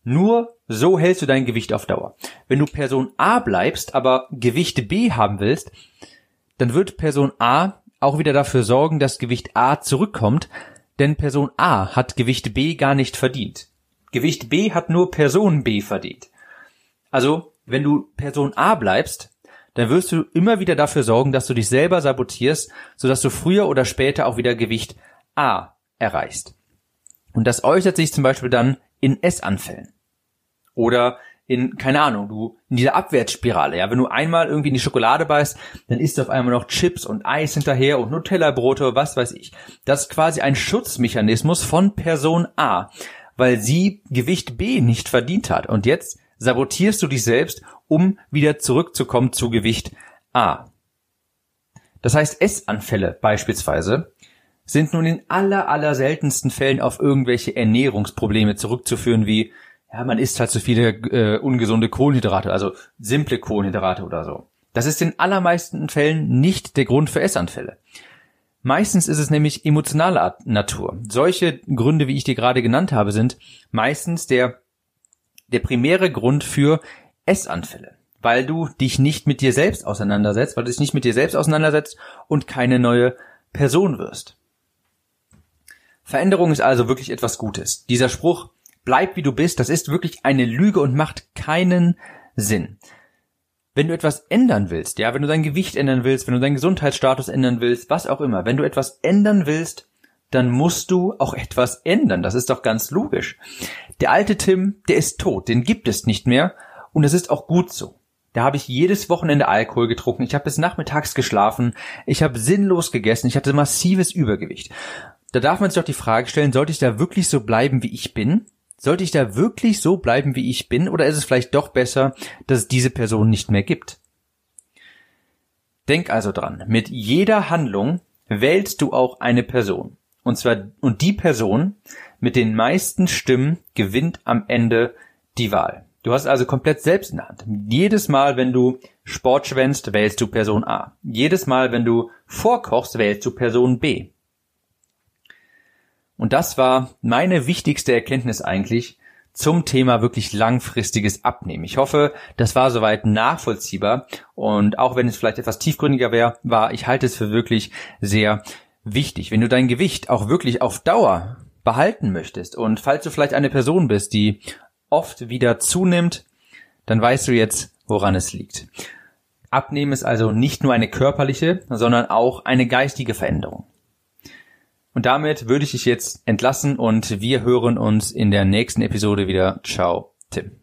Nur 0.04 0.56
so 0.68 0.98
hältst 0.98 1.22
du 1.22 1.26
dein 1.26 1.46
Gewicht 1.46 1.74
auf 1.74 1.86
Dauer. 1.86 2.16
Wenn 2.48 2.60
du 2.60 2.66
Person 2.66 3.12
A 3.18 3.40
bleibst, 3.40 3.94
aber 3.94 4.28
Gewicht 4.32 4.88
B 4.88 5.12
haben 5.12 5.40
willst, 5.40 5.72
dann 6.58 6.74
wird 6.74 6.98
Person 6.98 7.32
A 7.40 7.82
auch 8.00 8.18
wieder 8.18 8.34
dafür 8.34 8.64
sorgen, 8.64 9.00
dass 9.00 9.20
Gewicht 9.20 9.52
A 9.56 9.80
zurückkommt, 9.80 10.50
denn 11.00 11.16
Person 11.16 11.52
A 11.58 11.96
hat 11.96 12.16
Gewicht 12.16 12.54
B 12.54 12.76
gar 12.76 12.96
nicht 12.96 13.16
verdient. 13.16 13.68
Gewicht 14.12 14.50
B 14.50 14.72
hat 14.72 14.90
nur 14.90 15.12
Person 15.12 15.64
B 15.64 15.82
verdient. 15.82 16.30
Also, 17.12 17.54
wenn 17.66 17.84
du 17.84 18.12
Person 18.18 18.54
A 18.56 18.76
bleibst, 18.76 19.30
dann 19.74 19.90
wirst 19.90 20.12
du 20.12 20.24
immer 20.34 20.60
wieder 20.60 20.76
dafür 20.76 21.04
sorgen, 21.04 21.32
dass 21.32 21.48
du 21.48 21.54
dich 21.54 21.70
selber 21.70 22.02
sabotierst, 22.02 22.72
sodass 22.98 23.22
du 23.22 23.30
früher 23.30 23.68
oder 23.68 23.86
später 23.86 24.28
auch 24.28 24.38
wieder 24.38 24.56
Gewicht 24.56 24.96
A 25.36 25.76
erreichst. 25.98 26.56
Und 27.34 27.46
das 27.46 27.64
äußert 27.64 27.96
sich 27.96 28.12
zum 28.12 28.24
Beispiel 28.24 28.50
dann 28.50 28.78
in 29.02 29.22
Essanfällen. 29.22 29.94
Oder 30.74 31.20
in, 31.48 31.76
keine 31.76 32.02
Ahnung, 32.02 32.30
du, 32.30 32.58
in 32.70 32.78
dieser 32.78 32.96
Abwärtsspirale, 32.96 33.78
ja, 33.78 33.90
wenn 33.90 33.98
du 33.98 34.08
einmal 34.08 34.48
irgendwie 34.48 34.70
in 34.70 34.74
die 34.74 34.80
Schokolade 34.80 35.26
beißt, 35.26 35.58
dann 35.90 36.00
isst 36.00 36.18
du 36.18 36.22
auf 36.22 36.30
einmal 36.30 36.54
noch 36.54 36.68
Chips 36.68 37.06
und 37.06 37.26
Eis 37.26 37.56
hinterher 37.56 38.00
und 38.00 38.10
Nutella-Brote, 38.10 38.96
was 38.96 39.18
weiß 39.18 39.34
ich. 39.34 39.52
Das 39.84 40.04
ist 40.04 40.10
quasi 40.10 40.40
ein 40.40 40.56
Schutzmechanismus 40.56 41.62
von 41.64 41.96
Person 41.96 42.48
A, 42.56 42.90
weil 43.36 43.60
sie 43.60 44.02
Gewicht 44.10 44.58
B 44.58 44.80
nicht 44.80 45.10
verdient 45.10 45.50
hat. 45.50 45.68
Und 45.68 45.86
jetzt 45.86 46.20
sabotierst 46.38 47.04
du 47.04 47.08
dich 47.08 47.24
selbst, 47.24 47.62
um 47.90 48.18
wieder 48.32 48.58
zurückzukommen 48.58 49.34
zu 49.34 49.50
Gewicht 49.50 49.92
A. 50.32 50.72
Das 52.02 52.16
heißt, 52.16 52.42
Essanfälle 52.42 53.18
beispielsweise 53.22 54.14
sind 54.72 54.94
nun 54.94 55.06
in 55.06 55.22
aller, 55.28 55.68
aller 55.68 55.96
seltensten 55.96 56.52
Fällen 56.52 56.82
auf 56.82 57.00
irgendwelche 57.00 57.56
Ernährungsprobleme 57.56 58.56
zurückzuführen, 58.56 59.26
wie 59.26 59.52
ja, 59.92 60.04
man 60.04 60.20
isst 60.20 60.40
halt 60.40 60.50
so 60.50 60.60
viele 60.60 60.90
äh, 60.90 61.40
ungesunde 61.40 61.90
Kohlenhydrate, 61.90 62.52
also 62.52 62.74
simple 63.00 63.40
Kohlenhydrate 63.40 64.04
oder 64.04 64.24
so. 64.24 64.48
Das 64.74 64.86
ist 64.86 65.02
in 65.02 65.20
allermeisten 65.20 65.90
Fällen 65.90 66.40
nicht 66.40 66.78
der 66.78 66.86
Grund 66.86 67.10
für 67.10 67.22
Essanfälle. 67.22 67.78
Meistens 68.64 69.08
ist 69.08 69.18
es 69.18 69.30
nämlich 69.30 69.66
emotionaler 69.66 70.38
Natur. 70.46 70.98
Solche 71.10 71.60
Gründe, 71.60 72.08
wie 72.08 72.16
ich 72.16 72.24
dir 72.24 72.36
gerade 72.36 72.62
genannt 72.62 72.92
habe, 72.92 73.12
sind 73.12 73.38
meistens 73.72 74.28
der, 74.28 74.62
der 75.48 75.60
primäre 75.60 76.12
Grund 76.12 76.44
für 76.44 76.80
Essanfälle. 77.26 77.98
Weil 78.22 78.46
du 78.46 78.70
dich 78.80 79.00
nicht 79.00 79.26
mit 79.26 79.42
dir 79.42 79.52
selbst 79.52 79.86
auseinandersetzt, 79.86 80.56
weil 80.56 80.64
du 80.64 80.70
dich 80.70 80.80
nicht 80.80 80.94
mit 80.94 81.06
dir 81.06 81.14
selbst 81.14 81.36
auseinandersetzt 81.36 81.98
und 82.28 82.46
keine 82.46 82.78
neue 82.78 83.16
Person 83.52 83.98
wirst. 83.98 84.38
Veränderung 86.04 86.52
ist 86.52 86.62
also 86.62 86.88
wirklich 86.88 87.12
etwas 87.12 87.38
Gutes. 87.38 87.86
Dieser 87.86 88.10
Spruch, 88.10 88.52
bleib 88.84 89.16
wie 89.16 89.22
du 89.22 89.32
bist, 89.32 89.60
das 89.60 89.70
ist 89.70 89.90
wirklich 89.90 90.26
eine 90.26 90.46
Lüge 90.46 90.80
und 90.82 90.96
macht 90.96 91.36
keinen 91.36 91.98
Sinn 92.36 92.78
wenn 93.74 93.88
du 93.88 93.94
etwas 93.94 94.26
ändern 94.30 94.70
willst, 94.70 95.00
ja, 95.00 95.14
wenn 95.14 95.22
du 95.22 95.28
dein 95.28 95.44
Gewicht 95.44 95.76
ändern 95.76 96.04
willst, 96.04 96.28
wenn 96.28 96.34
du 96.34 96.40
deinen 96.40 96.56
Gesundheitsstatus 96.56 97.30
ändern 97.30 97.62
willst, 97.62 97.90
was 97.90 98.08
auch 98.08 98.22
immer, 98.22 98.46
wenn 98.46 98.58
du 98.58 98.64
etwas 98.64 99.00
ändern 99.02 99.46
willst, 99.46 99.88
dann 100.30 100.50
musst 100.50 100.92
du 100.92 101.14
auch 101.20 101.34
etwas 101.34 101.82
ändern. 101.84 102.24
Das 102.24 102.36
ist 102.36 102.50
doch 102.50 102.62
ganz 102.62 102.92
logisch. 102.92 103.38
Der 104.00 104.12
alte 104.12 104.38
Tim, 104.38 104.82
der 104.88 104.98
ist 104.98 105.20
tot, 105.20 105.48
den 105.48 105.64
gibt 105.64 105.88
es 105.88 106.06
nicht 106.06 106.28
mehr 106.28 106.56
und 106.94 107.04
das 107.04 107.14
ist 107.14 107.30
auch 107.30 107.48
gut 107.48 107.72
so. 107.72 108.00
Da 108.34 108.44
habe 108.44 108.56
ich 108.56 108.70
jedes 108.70 109.10
Wochenende 109.10 109.50
Alkohol 109.50 109.90
getrunken, 109.90 110.24
ich 110.24 110.34
habe 110.34 110.46
bis 110.46 110.58
nachmittags 110.58 111.16
geschlafen, 111.16 111.74
ich 112.06 112.24
habe 112.24 112.40
sinnlos 112.40 112.94
gegessen, 112.94 113.28
ich 113.28 113.36
hatte 113.36 113.52
massives 113.52 114.14
Übergewicht. 114.14 114.72
Da 115.32 115.39
darf 115.39 115.60
man 115.60 115.70
sich 115.70 115.80
doch 115.80 115.86
die 115.86 115.94
Frage 115.94 116.28
stellen, 116.28 116.52
sollte 116.52 116.72
ich 116.72 116.80
da 116.80 117.00
wirklich 117.00 117.30
so 117.30 117.41
bleiben, 117.41 117.84
wie 117.84 117.94
ich 117.94 118.13
bin? 118.13 118.46
Sollte 118.78 119.04
ich 119.04 119.12
da 119.12 119.36
wirklich 119.36 119.80
so 119.80 119.98
bleiben, 119.98 120.36
wie 120.36 120.50
ich 120.50 120.67
bin, 120.67 120.89
oder 120.89 121.06
ist 121.06 121.17
es 121.17 121.24
vielleicht 121.24 121.54
doch 121.54 121.70
besser, 121.70 122.15
dass 122.48 122.60
es 122.60 122.67
diese 122.67 122.89
Person 122.89 123.30
nicht 123.30 123.52
mehr 123.52 123.63
gibt? 123.63 124.00
Denk 125.88 126.10
also 126.10 126.32
dran, 126.32 126.63
mit 126.67 126.89
jeder 126.89 127.50
Handlung 127.50 128.02
wählst 128.28 128.82
du 128.82 128.91
auch 128.91 129.20
eine 129.20 129.44
Person. 129.44 129.98
Und 130.24 130.38
zwar, 130.38 130.67
und 130.80 131.02
die 131.02 131.13
Person 131.13 131.76
mit 132.20 132.36
den 132.36 132.56
meisten 132.56 133.08
Stimmen 133.08 133.58
gewinnt 133.74 134.20
am 134.24 134.46
Ende 134.48 134.96
die 135.38 135.52
Wahl. 135.52 135.86
Du 136.04 136.13
hast 136.13 136.26
also 136.26 136.46
komplett 136.46 136.82
selbst 136.82 137.12
in 137.12 137.17
der 137.17 137.30
Hand. 137.30 137.46
Jedes 137.67 138.08
Mal, 138.08 138.36
wenn 138.38 138.54
du 138.54 138.80
Sport 139.04 139.48
schwänzt, 139.48 139.94
wählst 139.94 140.20
du 140.22 140.28
Person 140.28 140.63
A. 140.63 140.96
Jedes 141.04 141.46
Mal, 141.46 141.72
wenn 141.72 141.86
du 141.86 142.10
vorkochst, 142.26 142.98
wählst 142.98 143.26
du 143.26 143.32
Person 143.32 143.80
B. 143.80 144.10
Und 146.22 146.34
das 146.34 146.56
war 146.56 146.92
meine 147.02 147.48
wichtigste 147.48 147.94
Erkenntnis 147.94 148.44
eigentlich 148.44 149.00
zum 149.34 149.66
Thema 149.66 150.04
wirklich 150.04 150.34
langfristiges 150.34 151.26
Abnehmen. 151.26 151.64
Ich 151.64 151.78
hoffe, 151.78 152.14
das 152.38 152.54
war 152.54 152.70
soweit 152.70 153.08
nachvollziehbar 153.08 154.06
und 154.36 154.78
auch 154.78 154.96
wenn 154.96 155.08
es 155.08 155.18
vielleicht 155.18 155.40
etwas 155.40 155.58
tiefgründiger 155.58 156.12
wäre, 156.12 156.38
war, 156.44 156.74
ich 156.74 156.86
halte 156.86 157.08
es 157.08 157.16
für 157.16 157.32
wirklich 157.32 157.72
sehr 158.02 158.44
wichtig. 158.84 159.32
Wenn 159.32 159.42
du 159.42 159.50
dein 159.50 159.68
Gewicht 159.68 160.12
auch 160.12 160.28
wirklich 160.28 160.62
auf 160.62 160.78
Dauer 160.84 161.38
behalten 161.64 162.12
möchtest 162.12 162.56
und 162.56 162.80
falls 162.80 163.04
du 163.04 163.10
vielleicht 163.10 163.34
eine 163.34 163.50
Person 163.50 163.88
bist, 163.88 164.14
die 164.14 164.42
oft 164.92 165.28
wieder 165.28 165.58
zunimmt, 165.58 166.26
dann 166.86 167.02
weißt 167.02 167.30
du 167.30 167.32
jetzt, 167.32 167.74
woran 167.88 168.14
es 168.14 168.32
liegt. 168.32 168.68
Abnehmen 169.50 169.92
ist 169.92 170.04
also 170.04 170.32
nicht 170.32 170.62
nur 170.62 170.74
eine 170.74 170.88
körperliche, 170.88 171.64
sondern 171.68 172.06
auch 172.12 172.46
eine 172.46 172.68
geistige 172.68 173.16
Veränderung. 173.16 173.66
Und 174.94 175.06
damit 175.06 175.48
würde 175.48 175.64
ich 175.64 175.72
dich 175.72 175.86
jetzt 175.86 176.22
entlassen 176.26 176.78
und 176.78 177.22
wir 177.22 177.42
hören 177.42 177.78
uns 177.78 178.12
in 178.12 178.32
der 178.32 178.46
nächsten 178.46 178.82
Episode 178.82 179.28
wieder. 179.28 179.62
Ciao, 179.64 180.16
Tim. 180.30 180.61